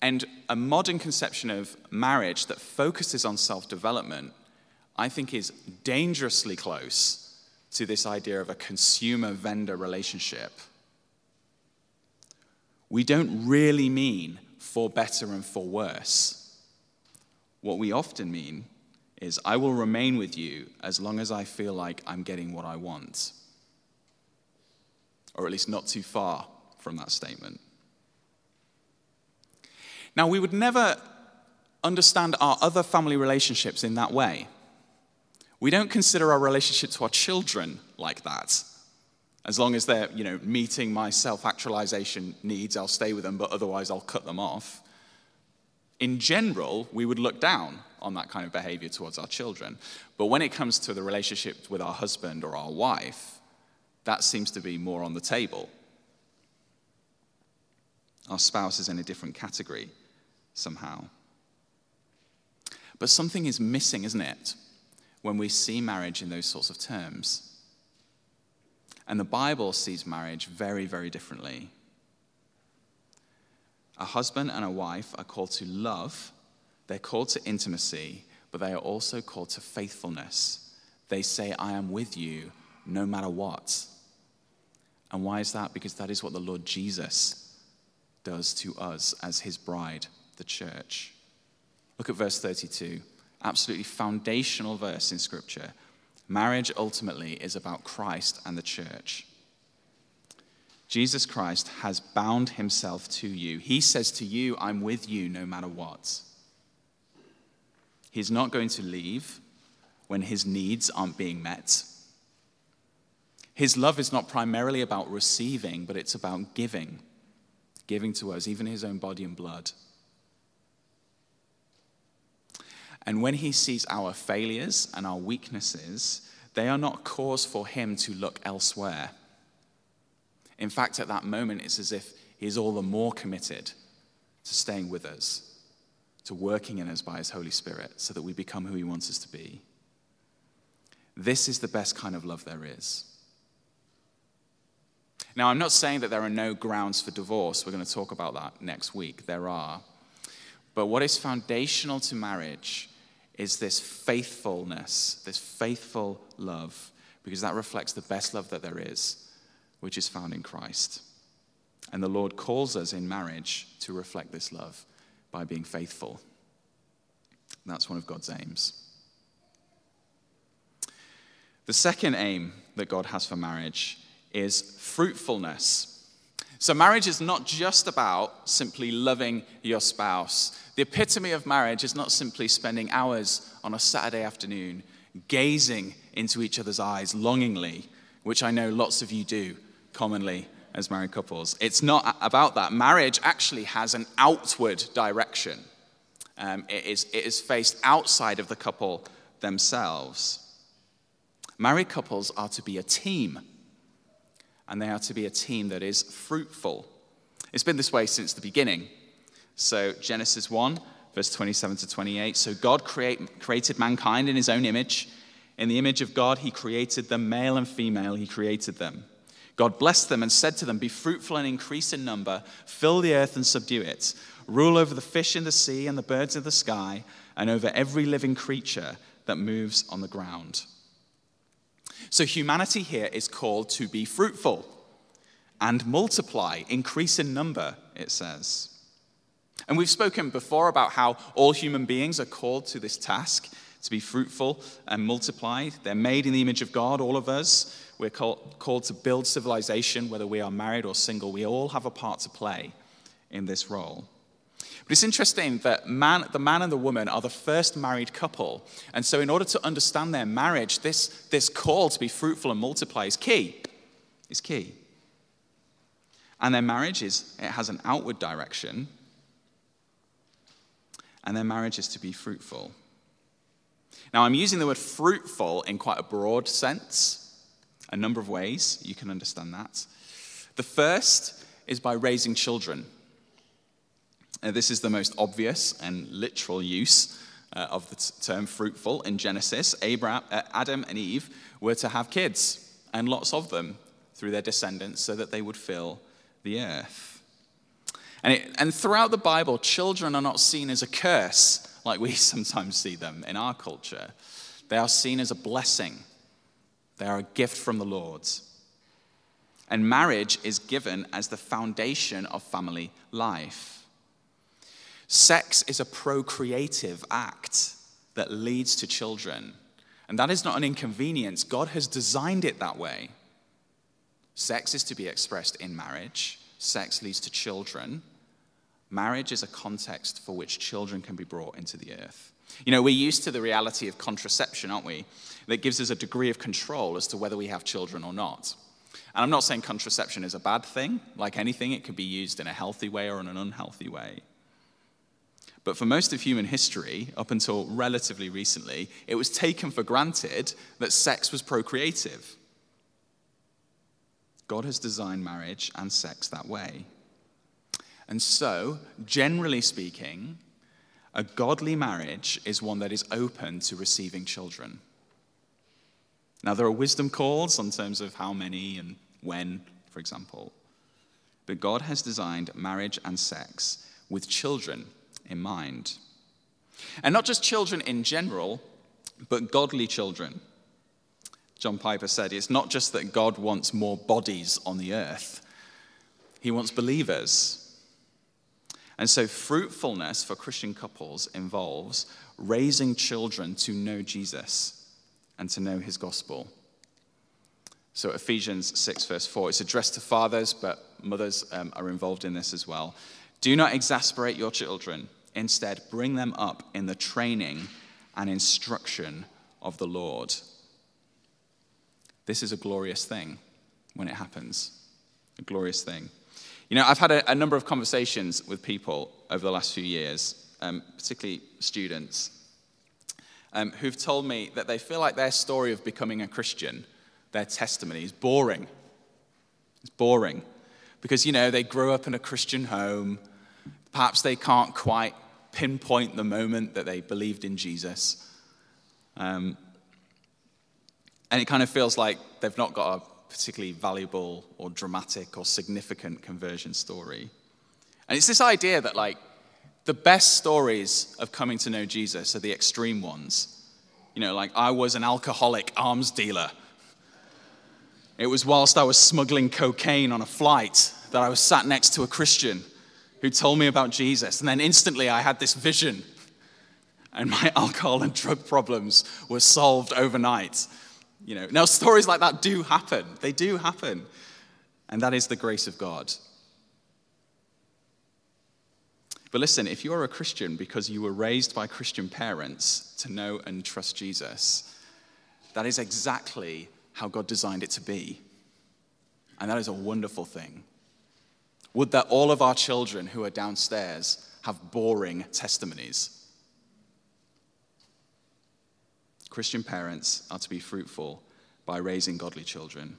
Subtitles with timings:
[0.00, 4.32] And a modern conception of marriage that focuses on self development,
[4.96, 5.50] I think, is
[5.82, 7.20] dangerously close
[7.72, 10.52] to this idea of a consumer vendor relationship.
[12.88, 16.56] We don't really mean for better and for worse.
[17.60, 18.66] What we often mean
[19.20, 22.64] is, I will remain with you as long as I feel like I'm getting what
[22.64, 23.32] I want.
[25.34, 26.46] Or at least not too far
[26.78, 27.58] from that statement.
[30.14, 30.96] Now, we would never
[31.82, 34.46] understand our other family relationships in that way.
[35.64, 38.62] We don't consider our relationship to our children like that.
[39.46, 43.50] As long as they're, you know, meeting my self-actualization needs, I'll stay with them, but
[43.50, 44.82] otherwise I'll cut them off.
[46.00, 49.78] In general, we would look down on that kind of behavior towards our children.
[50.18, 53.38] But when it comes to the relationship with our husband or our wife,
[54.04, 55.70] that seems to be more on the table.
[58.28, 59.88] Our spouse is in a different category
[60.52, 61.04] somehow.
[62.98, 64.56] But something is missing, isn't it,
[65.24, 67.56] when we see marriage in those sorts of terms?
[69.08, 71.70] And the Bible sees marriage very, very differently.
[73.96, 76.30] A husband and a wife are called to love,
[76.88, 80.74] they're called to intimacy, but they are also called to faithfulness.
[81.08, 82.52] They say, I am with you
[82.84, 83.86] no matter what.
[85.10, 85.72] And why is that?
[85.72, 87.56] Because that is what the Lord Jesus
[88.24, 91.14] does to us as his bride the church.
[91.98, 93.00] Look at verse 32.
[93.44, 95.72] Absolutely foundational verse in Scripture.
[96.28, 99.26] Marriage ultimately is about Christ and the church.
[100.88, 103.58] Jesus Christ has bound himself to you.
[103.58, 106.20] He says to you, I'm with you no matter what.
[108.10, 109.40] He's not going to leave
[110.06, 111.84] when his needs aren't being met.
[113.54, 117.00] His love is not primarily about receiving, but it's about giving,
[117.86, 119.70] giving to us, even his own body and blood.
[123.06, 127.96] And when he sees our failures and our weaknesses, they are not cause for him
[127.96, 129.10] to look elsewhere.
[130.58, 133.66] In fact, at that moment, it's as if he is all the more committed
[134.44, 135.58] to staying with us,
[136.24, 139.10] to working in us by his Holy Spirit, so that we become who he wants
[139.10, 139.60] us to be.
[141.16, 143.04] This is the best kind of love there is.
[145.36, 147.66] Now, I'm not saying that there are no grounds for divorce.
[147.66, 149.26] We're going to talk about that next week.
[149.26, 149.80] There are.
[150.74, 152.88] But what is foundational to marriage
[153.38, 156.90] is this faithfulness, this faithful love,
[157.22, 159.28] because that reflects the best love that there is,
[159.80, 161.02] which is found in Christ.
[161.92, 164.84] And the Lord calls us in marriage to reflect this love
[165.30, 166.20] by being faithful.
[167.66, 168.84] That's one of God's aims.
[171.66, 173.98] The second aim that God has for marriage
[174.32, 175.90] is fruitfulness.
[176.58, 180.58] So, marriage is not just about simply loving your spouse.
[180.76, 184.82] The epitome of marriage is not simply spending hours on a Saturday afternoon
[185.28, 187.88] gazing into each other's eyes longingly,
[188.24, 189.56] which I know lots of you do
[189.92, 191.56] commonly as married couples.
[191.60, 192.72] It's not about that.
[192.72, 195.60] Marriage actually has an outward direction,
[196.36, 199.04] um, it, is, it is faced outside of the couple
[199.38, 200.40] themselves.
[201.58, 203.38] Married couples are to be a team,
[204.66, 206.88] and they are to be a team that is fruitful.
[207.52, 208.88] It's been this way since the beginning.
[209.56, 210.78] So, Genesis 1,
[211.14, 212.36] verse 27 to 28.
[212.36, 215.08] So, God create, created mankind in his own image.
[215.56, 219.04] In the image of God, he created them, male and female, he created them.
[219.56, 223.14] God blessed them and said to them, Be fruitful and increase in number, fill the
[223.14, 224.14] earth and subdue it,
[224.48, 227.04] rule over the fish in the sea and the birds of the sky,
[227.36, 228.96] and over every living creature
[229.26, 230.64] that moves on the ground.
[232.10, 234.66] So, humanity here is called to be fruitful
[235.60, 238.73] and multiply, increase in number, it says.
[239.68, 243.52] And we've spoken before about how all human beings are called to this task
[243.82, 245.70] to be fruitful and multiply.
[245.82, 247.80] They're made in the image of God, all of us.
[247.98, 251.32] We're called, called to build civilization, whether we are married or single.
[251.32, 252.72] We all have a part to play
[253.30, 254.08] in this role.
[254.58, 258.66] But it's interesting that man, the man and the woman are the first married couple.
[258.92, 262.60] And so, in order to understand their marriage, this, this call to be fruitful and
[262.60, 263.62] multiply is key.
[264.28, 264.74] Is key.
[266.40, 268.88] And their marriage is, it has an outward direction,
[271.24, 272.70] and their marriage is to be fruitful.
[274.12, 277.34] Now, I'm using the word fruitful in quite a broad sense,
[277.90, 279.86] a number of ways you can understand that.
[280.56, 282.86] The first is by raising children.
[284.42, 287.18] Uh, this is the most obvious and literal use
[287.54, 289.74] uh, of the t- term fruitful in Genesis.
[289.82, 293.78] Abraham, uh, Adam and Eve were to have kids, and lots of them,
[294.14, 296.00] through their descendants, so that they would fill
[296.42, 297.13] the earth.
[298.24, 302.12] And, it, and throughout the Bible, children are not seen as a curse like we
[302.12, 304.08] sometimes see them in our culture.
[304.68, 305.98] They are seen as a blessing,
[306.96, 308.26] they are a gift from the Lord.
[309.68, 313.84] And marriage is given as the foundation of family life.
[315.06, 317.74] Sex is a procreative act
[318.14, 319.54] that leads to children.
[320.08, 321.44] And that is not an inconvenience.
[321.44, 323.08] God has designed it that way.
[324.34, 328.02] Sex is to be expressed in marriage, sex leads to children.
[328.94, 332.30] Marriage is a context for which children can be brought into the earth.
[332.64, 335.04] You know, we're used to the reality of contraception, aren't we?
[335.48, 338.54] That gives us a degree of control as to whether we have children or not.
[339.12, 341.00] And I'm not saying contraception is a bad thing.
[341.16, 344.20] Like anything, it can be used in a healthy way or in an unhealthy way.
[345.64, 350.54] But for most of human history, up until relatively recently, it was taken for granted
[350.78, 352.36] that sex was procreative.
[354.46, 356.84] God has designed marriage and sex that way.
[358.08, 360.38] And so, generally speaking,
[361.14, 364.80] a godly marriage is one that is open to receiving children.
[366.42, 370.52] Now, there are wisdom calls in terms of how many and when, for example.
[371.46, 374.86] But God has designed marriage and sex with children
[375.28, 375.94] in mind.
[377.02, 378.60] And not just children in general,
[379.28, 380.40] but godly children.
[381.58, 385.40] John Piper said it's not just that God wants more bodies on the earth,
[386.40, 387.60] He wants believers.
[388.98, 392.06] And so, fruitfulness for Christian couples involves
[392.38, 394.88] raising children to know Jesus
[395.38, 396.48] and to know His gospel.
[397.92, 402.34] So, Ephesians 6, verse 4, it's addressed to fathers, but mothers um, are involved in
[402.34, 402.94] this as well.
[403.40, 405.08] Do not exasperate your children.
[405.34, 407.68] Instead, bring them up in the training
[408.16, 409.24] and instruction
[409.60, 410.34] of the Lord.
[412.26, 413.38] This is a glorious thing
[413.94, 414.72] when it happens.
[415.38, 416.08] A glorious thing.
[416.68, 419.84] You know, I've had a, a number of conversations with people over the last few
[419.84, 422.30] years, um, particularly students.
[423.54, 426.84] um, who've told me that they feel like their story of becoming a Christian,
[427.32, 428.66] their testimony, is boring.
[429.80, 430.42] It's boring
[431.00, 433.18] because, you know, they grew up in a Christian home.
[433.92, 435.14] Perhaps they can't quite
[435.52, 438.28] pinpoint the moment that they believed in Jesus.
[439.16, 439.56] Um,
[441.30, 443.02] and it kind of feels like they've not got a
[443.34, 447.28] particularly valuable or dramatic or significant conversion story.
[448.08, 449.18] And it's this idea that, like,
[449.86, 453.60] the best stories of coming to know Jesus are the extreme ones.
[454.14, 456.48] You know, like, I was an alcoholic arms dealer.
[458.18, 461.94] It was whilst I was smuggling cocaine on a flight that I was sat next
[461.94, 462.62] to a Christian
[463.20, 464.40] who told me about Jesus.
[464.40, 466.04] And then instantly I had this vision,
[467.12, 470.68] and my alcohol and drug problems were solved overnight.
[471.24, 473.06] You know, now stories like that do happen.
[473.20, 474.04] They do happen.
[474.88, 476.12] And that is the grace of God.
[479.32, 483.10] But listen, if you are a Christian because you were raised by Christian parents to
[483.10, 484.78] know and trust Jesus,
[485.54, 488.20] that is exactly how God designed it to be.
[489.40, 490.62] And that is a wonderful thing.
[491.72, 496.23] Would that all of our children who are downstairs have boring testimonies?
[499.34, 501.20] Christian parents are to be fruitful
[501.66, 502.96] by raising godly children.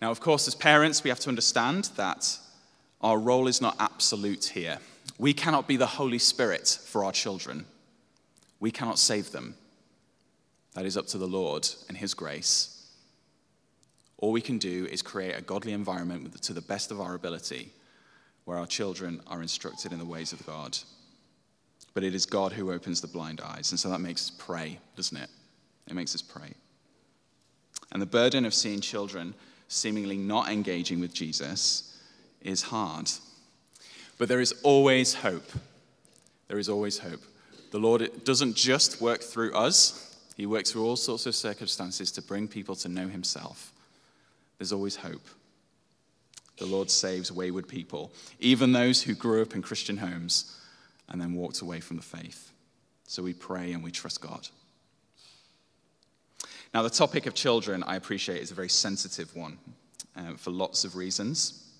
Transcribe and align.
Now, 0.00 0.12
of 0.12 0.20
course, 0.20 0.46
as 0.46 0.54
parents, 0.54 1.02
we 1.02 1.10
have 1.10 1.18
to 1.20 1.28
understand 1.28 1.90
that 1.96 2.38
our 3.00 3.18
role 3.18 3.48
is 3.48 3.60
not 3.60 3.74
absolute 3.80 4.44
here. 4.44 4.78
We 5.18 5.32
cannot 5.32 5.66
be 5.66 5.76
the 5.76 5.86
Holy 5.98 6.20
Spirit 6.20 6.68
for 6.68 7.04
our 7.04 7.10
children. 7.10 7.66
We 8.60 8.70
cannot 8.70 9.00
save 9.00 9.32
them. 9.32 9.56
That 10.74 10.86
is 10.86 10.96
up 10.96 11.08
to 11.08 11.18
the 11.18 11.26
Lord 11.26 11.68
and 11.88 11.96
His 11.96 12.14
grace. 12.14 12.88
All 14.18 14.30
we 14.30 14.40
can 14.40 14.58
do 14.58 14.86
is 14.86 15.02
create 15.02 15.36
a 15.36 15.42
godly 15.42 15.72
environment 15.72 16.40
to 16.40 16.52
the 16.52 16.60
best 16.60 16.92
of 16.92 17.00
our 17.00 17.14
ability 17.14 17.72
where 18.44 18.58
our 18.58 18.66
children 18.66 19.20
are 19.26 19.42
instructed 19.42 19.92
in 19.92 19.98
the 19.98 20.04
ways 20.04 20.32
of 20.32 20.46
God. 20.46 20.78
But 21.94 22.04
it 22.04 22.14
is 22.14 22.26
God 22.26 22.52
who 22.52 22.70
opens 22.70 23.00
the 23.00 23.08
blind 23.08 23.40
eyes. 23.40 23.72
And 23.72 23.80
so 23.80 23.88
that 23.90 24.00
makes 24.00 24.28
us 24.28 24.32
pray, 24.38 24.78
doesn't 24.94 25.16
it? 25.16 25.30
It 25.88 25.94
makes 25.94 26.14
us 26.14 26.22
pray. 26.22 26.54
And 27.92 28.00
the 28.00 28.06
burden 28.06 28.44
of 28.44 28.54
seeing 28.54 28.80
children 28.80 29.34
seemingly 29.68 30.16
not 30.16 30.48
engaging 30.50 31.00
with 31.00 31.14
Jesus 31.14 31.98
is 32.42 32.62
hard. 32.62 33.10
But 34.18 34.28
there 34.28 34.40
is 34.40 34.52
always 34.62 35.14
hope. 35.14 35.50
There 36.48 36.58
is 36.58 36.68
always 36.68 36.98
hope. 36.98 37.22
The 37.70 37.78
Lord 37.78 38.24
doesn't 38.24 38.54
just 38.54 39.00
work 39.00 39.20
through 39.20 39.52
us, 39.54 40.16
He 40.36 40.46
works 40.46 40.70
through 40.70 40.84
all 40.84 40.96
sorts 40.96 41.26
of 41.26 41.34
circumstances 41.34 42.12
to 42.12 42.22
bring 42.22 42.46
people 42.46 42.76
to 42.76 42.88
know 42.88 43.08
Himself. 43.08 43.72
There's 44.58 44.72
always 44.72 44.96
hope. 44.96 45.26
The 46.58 46.66
Lord 46.66 46.90
saves 46.90 47.32
wayward 47.32 47.66
people, 47.66 48.12
even 48.38 48.72
those 48.72 49.02
who 49.02 49.14
grew 49.14 49.42
up 49.42 49.54
in 49.54 49.62
Christian 49.62 49.96
homes 49.96 50.60
and 51.08 51.20
then 51.20 51.34
walked 51.34 51.60
away 51.60 51.80
from 51.80 51.96
the 51.96 52.02
faith. 52.02 52.52
So 53.08 53.22
we 53.22 53.34
pray 53.34 53.72
and 53.72 53.82
we 53.82 53.90
trust 53.90 54.20
God. 54.20 54.48
Now, 56.74 56.82
the 56.82 56.90
topic 56.90 57.26
of 57.26 57.34
children, 57.34 57.84
I 57.84 57.94
appreciate, 57.94 58.42
is 58.42 58.50
a 58.50 58.54
very 58.54 58.68
sensitive 58.68 59.36
one 59.36 59.58
uh, 60.16 60.34
for 60.36 60.50
lots 60.50 60.82
of 60.84 60.96
reasons. 60.96 61.70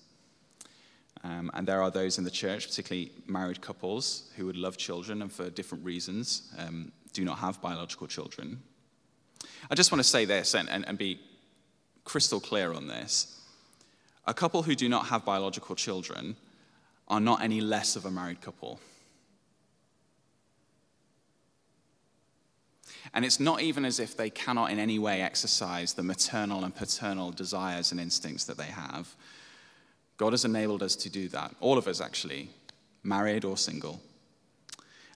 Um, 1.21 1.51
and 1.53 1.67
there 1.67 1.81
are 1.81 1.91
those 1.91 2.17
in 2.17 2.23
the 2.23 2.31
church, 2.31 2.69
particularly 2.69 3.11
married 3.27 3.59
couples, 3.59 4.31
who 4.37 4.45
would 4.45 4.55
love 4.55 4.77
children 4.77 5.21
and 5.21 5.29
for 5.29 5.49
different 5.49 5.83
reasons 5.83 6.53
um, 6.57 6.93
do 7.11 7.25
not 7.25 7.39
have 7.39 7.61
biological 7.61 8.07
children. 8.07 8.61
I 9.69 9.75
just 9.75 9.91
want 9.91 9.99
to 9.99 10.07
say 10.07 10.23
this 10.23 10.55
and, 10.55 10.69
and, 10.69 10.87
and 10.87 10.97
be 10.97 11.19
crystal 12.05 12.39
clear 12.39 12.71
on 12.71 12.87
this. 12.87 13.41
A 14.27 14.33
couple 14.33 14.63
who 14.63 14.75
do 14.75 14.87
not 14.87 15.07
have 15.07 15.25
biological 15.25 15.75
children 15.75 16.37
are 17.09 17.19
not 17.19 17.41
any 17.41 17.59
less 17.59 17.97
of 17.97 18.05
a 18.05 18.11
married 18.11 18.39
couple. 18.39 18.79
And 23.15 23.23
it's 23.23 23.39
not 23.39 23.61
even 23.61 23.85
as 23.85 24.01
if 24.01 24.17
they 24.17 24.29
cannot 24.29 24.71
in 24.71 24.77
any 24.77 24.99
way 24.99 25.21
exercise 25.21 25.93
the 25.93 26.03
maternal 26.03 26.65
and 26.65 26.75
paternal 26.75 27.31
desires 27.31 27.91
and 27.91 27.99
instincts 27.99 28.43
that 28.43 28.57
they 28.57 28.65
have. 28.65 29.15
God 30.17 30.33
has 30.33 30.43
enabled 30.43 30.83
us 30.83 30.97
to 30.97 31.09
do 31.09 31.29
that. 31.29 31.55
All 31.61 31.77
of 31.77 31.87
us, 31.87 32.01
actually, 32.01 32.49
married 33.03 33.45
or 33.45 33.55
single. 33.55 34.01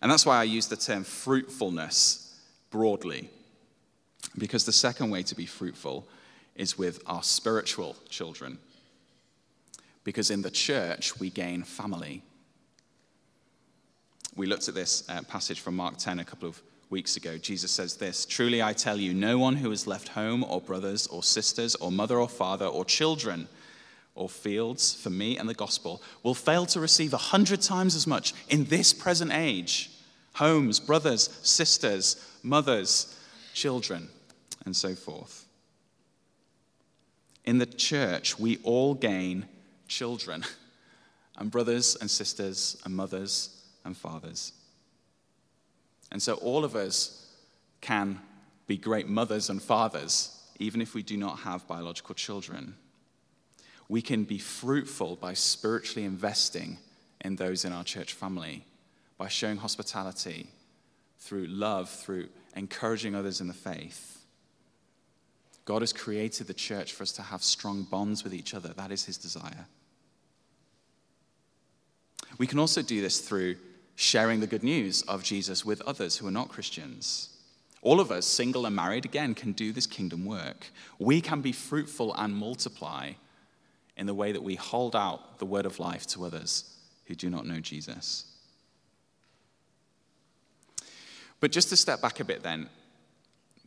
And 0.01 0.09
that's 0.09 0.25
why 0.25 0.37
I 0.37 0.43
use 0.43 0.67
the 0.67 0.77
term 0.77 1.03
fruitfulness 1.03 2.39
broadly, 2.69 3.29
because 4.37 4.65
the 4.65 4.71
second 4.71 5.09
way 5.09 5.21
to 5.23 5.35
be 5.35 5.45
fruitful 5.45 6.07
is 6.55 6.77
with 6.77 7.03
our 7.05 7.21
spiritual 7.21 7.97
children. 8.07 8.59
Because 10.05 10.31
in 10.31 10.41
the 10.41 10.51
church, 10.51 11.19
we 11.19 11.29
gain 11.29 11.63
family. 11.63 12.23
We 14.37 14.45
looked 14.47 14.69
at 14.69 14.75
this 14.75 15.03
uh, 15.09 15.21
passage 15.23 15.59
from 15.59 15.75
Mark 15.75 15.97
10 15.97 16.19
a 16.19 16.23
couple 16.23 16.47
of 16.47 16.61
weeks 16.89 17.17
ago. 17.17 17.37
Jesus 17.37 17.71
says 17.71 17.97
this 17.97 18.25
Truly 18.25 18.61
I 18.61 18.73
tell 18.73 18.97
you, 18.97 19.13
no 19.13 19.37
one 19.37 19.55
who 19.55 19.69
has 19.69 19.87
left 19.87 20.09
home 20.09 20.43
or 20.43 20.61
brothers 20.61 21.07
or 21.07 21.23
sisters 21.23 21.75
or 21.75 21.91
mother 21.91 22.19
or 22.19 22.29
father 22.29 22.65
or 22.65 22.85
children 22.85 23.47
or 24.15 24.27
fields 24.27 24.93
for 24.93 25.09
me 25.09 25.37
and 25.37 25.47
the 25.47 25.53
gospel 25.53 26.01
will 26.23 26.33
fail 26.33 26.65
to 26.65 26.79
receive 26.79 27.13
a 27.13 27.17
hundred 27.17 27.61
times 27.61 27.95
as 27.95 28.05
much 28.05 28.33
in 28.49 28.65
this 28.65 28.93
present 28.93 29.31
age 29.31 29.91
homes, 30.33 30.79
brothers, 30.79 31.29
sisters, 31.41 32.25
mothers, 32.43 33.17
children, 33.53 34.07
and 34.65 34.75
so 34.75 34.95
forth. 34.95 35.45
In 37.43 37.57
the 37.57 37.65
church, 37.65 38.39
we 38.39 38.57
all 38.63 38.93
gain 38.93 39.45
children 39.87 40.45
and 41.37 41.51
brothers 41.51 41.97
and 41.99 42.09
sisters 42.09 42.79
and 42.85 42.95
mothers 42.95 43.63
and 43.83 43.97
fathers. 43.97 44.53
And 46.11 46.21
so 46.21 46.35
all 46.35 46.65
of 46.65 46.75
us 46.75 47.33
can 47.81 48.19
be 48.67 48.77
great 48.77 49.07
mothers 49.07 49.49
and 49.49 49.61
fathers, 49.61 50.37
even 50.59 50.81
if 50.81 50.93
we 50.93 51.03
do 51.03 51.17
not 51.17 51.39
have 51.39 51.67
biological 51.67 52.15
children 52.15 52.75
we 53.89 54.01
can 54.03 54.23
be 54.23 54.37
fruitful 54.37 55.15
by 55.15 55.33
spiritually 55.33 56.05
investing 56.05 56.77
in 57.21 57.35
those 57.35 57.65
in 57.65 57.73
our 57.73 57.83
church 57.83 58.13
family, 58.13 58.63
by 59.17 59.27
showing 59.27 59.57
hospitality, 59.57 60.47
through 61.17 61.47
love, 61.47 61.89
through 61.89 62.29
encouraging 62.55 63.15
others 63.15 63.41
in 63.41 63.47
the 63.47 63.53
faith. 63.53 64.23
God 65.65 65.81
has 65.81 65.91
created 65.91 66.47
the 66.47 66.53
church 66.53 66.93
for 66.93 67.03
us 67.03 67.11
to 67.13 67.23
have 67.23 67.43
strong 67.43 67.83
bonds 67.83 68.23
with 68.23 68.33
each 68.33 68.53
other. 68.53 68.69
That 68.69 68.91
is 68.91 69.05
his 69.05 69.17
desire. 69.17 69.65
We 72.37 72.47
can 72.47 72.59
also 72.59 72.81
do 72.81 73.01
this 73.01 73.19
through 73.19 73.57
sharing 73.99 74.39
the 74.39 74.47
good 74.47 74.63
news 74.63 75.01
of 75.09 75.21
Jesus 75.23 75.65
with 75.65 75.81
others 75.81 76.15
who 76.15 76.25
are 76.25 76.31
not 76.31 76.47
Christians. 76.47 77.35
All 77.81 77.99
of 77.99 78.11
us, 78.11 78.25
single 78.25 78.65
and 78.65 78.73
married, 78.73 79.03
again, 79.03 79.35
can 79.35 79.51
do 79.51 79.73
this 79.73 79.85
kingdom 79.85 80.23
work. 80.23 80.67
We 80.99 81.19
can 81.19 81.41
be 81.41 81.51
fruitful 81.51 82.15
and 82.15 82.33
multiply 82.33 83.11
in 83.97 84.05
the 84.05 84.13
way 84.13 84.31
that 84.31 84.41
we 84.41 84.55
hold 84.55 84.95
out 84.95 85.37
the 85.39 85.45
word 85.45 85.65
of 85.65 85.81
life 85.81 86.07
to 86.07 86.23
others 86.23 86.77
who 87.07 87.13
do 87.13 87.29
not 87.29 87.45
know 87.45 87.59
Jesus. 87.59 88.23
But 91.41 91.51
just 91.51 91.67
to 91.67 91.75
step 91.75 92.01
back 92.01 92.21
a 92.21 92.23
bit 92.23 92.41
then, 92.41 92.69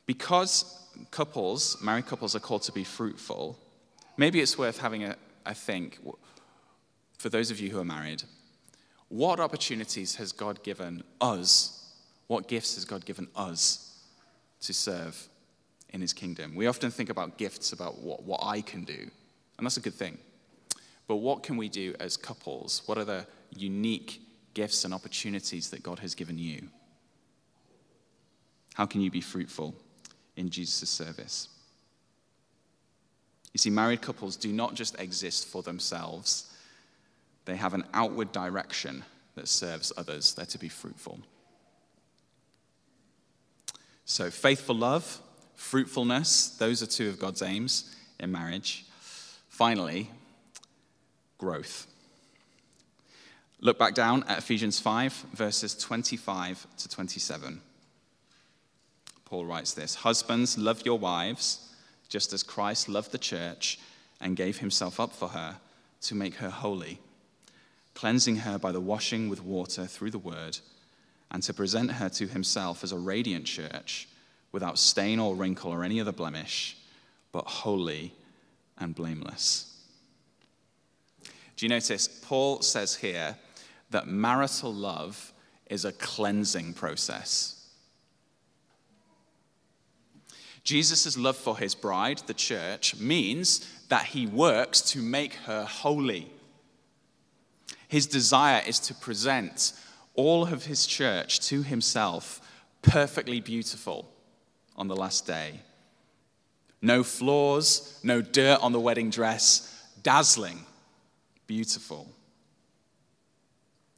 because 0.07 0.83
couples, 1.11 1.77
married 1.83 2.07
couples, 2.07 2.35
are 2.35 2.41
called 2.41 2.63
to 2.63 2.73
be 2.73 2.85
fruitful, 2.85 3.59
maybe 4.17 4.41
it's 4.41 4.57
worth 4.57 4.79
having 4.79 5.05
a, 5.05 5.15
a 5.45 5.53
think 5.53 5.99
for 7.19 7.29
those 7.29 7.51
of 7.51 7.61
you 7.61 7.69
who 7.69 7.79
are 7.79 7.85
married. 7.85 8.23
What 9.13 9.41
opportunities 9.41 10.15
has 10.15 10.33
God 10.33 10.63
given 10.63 11.05
us? 11.21 11.93
What 12.29 12.49
gifts 12.49 12.77
has 12.77 12.87
God 12.87 13.05
given 13.05 13.29
us 13.37 14.01
to 14.63 14.73
serve 14.73 15.29
in 15.91 16.01
his 16.01 16.15
kingdom? 16.15 16.55
We 16.55 16.67
often 16.67 16.91
think 16.91 17.11
about 17.11 17.37
gifts, 17.37 17.75
about 17.75 17.99
what, 17.99 18.23
what 18.23 18.41
I 18.43 18.63
can 18.63 18.85
do. 18.85 19.11
And 19.59 19.67
that's 19.67 19.77
a 19.77 19.83
good 19.83 19.93
thing. 19.93 20.17
But 21.09 21.17
what 21.17 21.43
can 21.43 21.59
we 21.59 21.69
do 21.69 21.95
as 22.01 22.17
couples? 22.17 22.81
What 22.87 22.97
are 22.97 23.05
the 23.05 23.27
unique 23.55 24.23
gifts 24.55 24.87
and 24.87 24.95
opportunities 24.95 25.69
that 25.73 25.83
God 25.83 25.99
has 25.99 26.15
given 26.15 26.39
you? 26.39 26.71
How 28.73 28.87
can 28.87 29.03
you 29.03 29.11
be 29.11 29.21
fruitful 29.21 29.75
in 30.37 30.49
Jesus' 30.49 30.89
service? 30.89 31.51
You 33.53 33.59
see, 33.59 33.69
married 33.69 34.01
couples 34.01 34.37
do 34.37 34.55
not 34.55 34.73
just 34.73 34.99
exist 34.99 35.49
for 35.49 35.63
themselves, 35.63 36.52
they 37.45 37.57
have 37.57 37.75
an 37.75 37.85
outward 37.93 38.33
direction 38.33 39.05
that 39.35 39.49
serves 39.49 39.93
others. 39.97 40.35
They're 40.35 40.47
to 40.47 40.59
be 40.59 40.69
fruitful. 40.69 41.21
So, 44.05 44.31
faithful 44.31 44.75
love, 44.75 45.21
fruitfulness, 45.55 46.57
those 46.59 46.83
are 46.83 46.87
two 46.87 47.09
of 47.09 47.19
God's 47.19 47.43
aims 47.43 47.95
in 48.21 48.31
marriage. 48.31 48.85
Finally, 49.49 50.11
growth. 51.39 51.87
Look 53.61 53.79
back 53.79 53.95
down 53.95 54.25
at 54.25 54.39
Ephesians 54.39 54.81
5, 54.81 55.13
verses 55.35 55.75
25 55.77 56.67
to 56.79 56.89
27. 56.89 57.61
Paul 59.25 59.47
writes 59.47 59.73
this 59.73 59.95
Husbands, 59.95 60.59
love 60.59 60.85
your 60.85 60.99
wives, 60.99 61.73
just 62.09 62.33
as 62.33 62.43
Christ 62.43 62.89
loved 62.89 63.13
the 63.13 63.19
church 63.19 63.79
and 64.21 64.37
gave 64.37 64.59
himself 64.59 65.01
up 65.01 65.13
for 65.13 65.29
her 65.29 65.57
to 66.03 66.15
make 66.15 66.35
her 66.35 66.51
holy, 66.51 66.99
cleansing 67.95 68.37
her 68.37 68.59
by 68.59 68.73
the 68.73 68.81
washing 68.81 69.29
with 69.29 69.43
water 69.43 69.87
through 69.87 70.11
the 70.11 70.19
word, 70.19 70.59
and 71.31 71.43
to 71.43 71.55
present 71.55 71.93
her 71.93 72.09
to 72.09 72.27
himself 72.27 72.85
as 72.85 72.93
a 72.93 72.99
radiant 72.99 73.45
church, 73.45 74.09
without 74.53 74.79
stain 74.79 75.19
or 75.19 75.35
wrinkle 75.35 75.71
or 75.71 75.83
any 75.83 76.01
other 76.01 76.13
blemish, 76.13 76.77
but 77.33 77.47
holy 77.47 78.13
and 78.79 78.95
blameless. 78.95 79.69
Do 81.57 81.67
you 81.67 81.69
notice? 81.69 82.09
Paul 82.09 82.61
says 82.61 82.97
here 82.97 83.37
that 83.91 84.07
marital 84.07 84.73
love 84.73 85.33
is 85.67 85.85
a 85.85 85.93
cleansing 85.93 86.75
process. 86.75 87.59
Jesus' 90.65 91.17
love 91.17 91.37
for 91.37 91.59
his 91.59 91.75
bride, 91.75 92.23
the 92.27 92.35
church, 92.35 92.97
means 92.97 93.69
that 93.89 94.05
he 94.07 94.27
works 94.27 94.81
to 94.81 94.99
make 94.99 95.35
her 95.35 95.65
holy. 95.65 96.31
His 97.93 98.07
desire 98.07 98.63
is 98.67 98.79
to 98.79 98.95
present 98.95 99.75
all 100.15 100.45
of 100.45 100.65
his 100.65 100.87
church 100.87 101.41
to 101.49 101.63
himself 101.63 102.41
perfectly 102.81 103.39
beautiful 103.39 104.11
on 104.77 104.89
the 104.89 104.97
last 104.97 105.27
day. 105.27 105.61
No 106.81 107.03
flaws, 107.03 108.01
no 108.03 108.23
dirt 108.23 108.61
on 108.63 108.73
the 108.73 108.81
wedding 108.81 109.11
dress, 109.11 109.91
dazzling, 110.03 110.65
beautiful. 111.47 112.09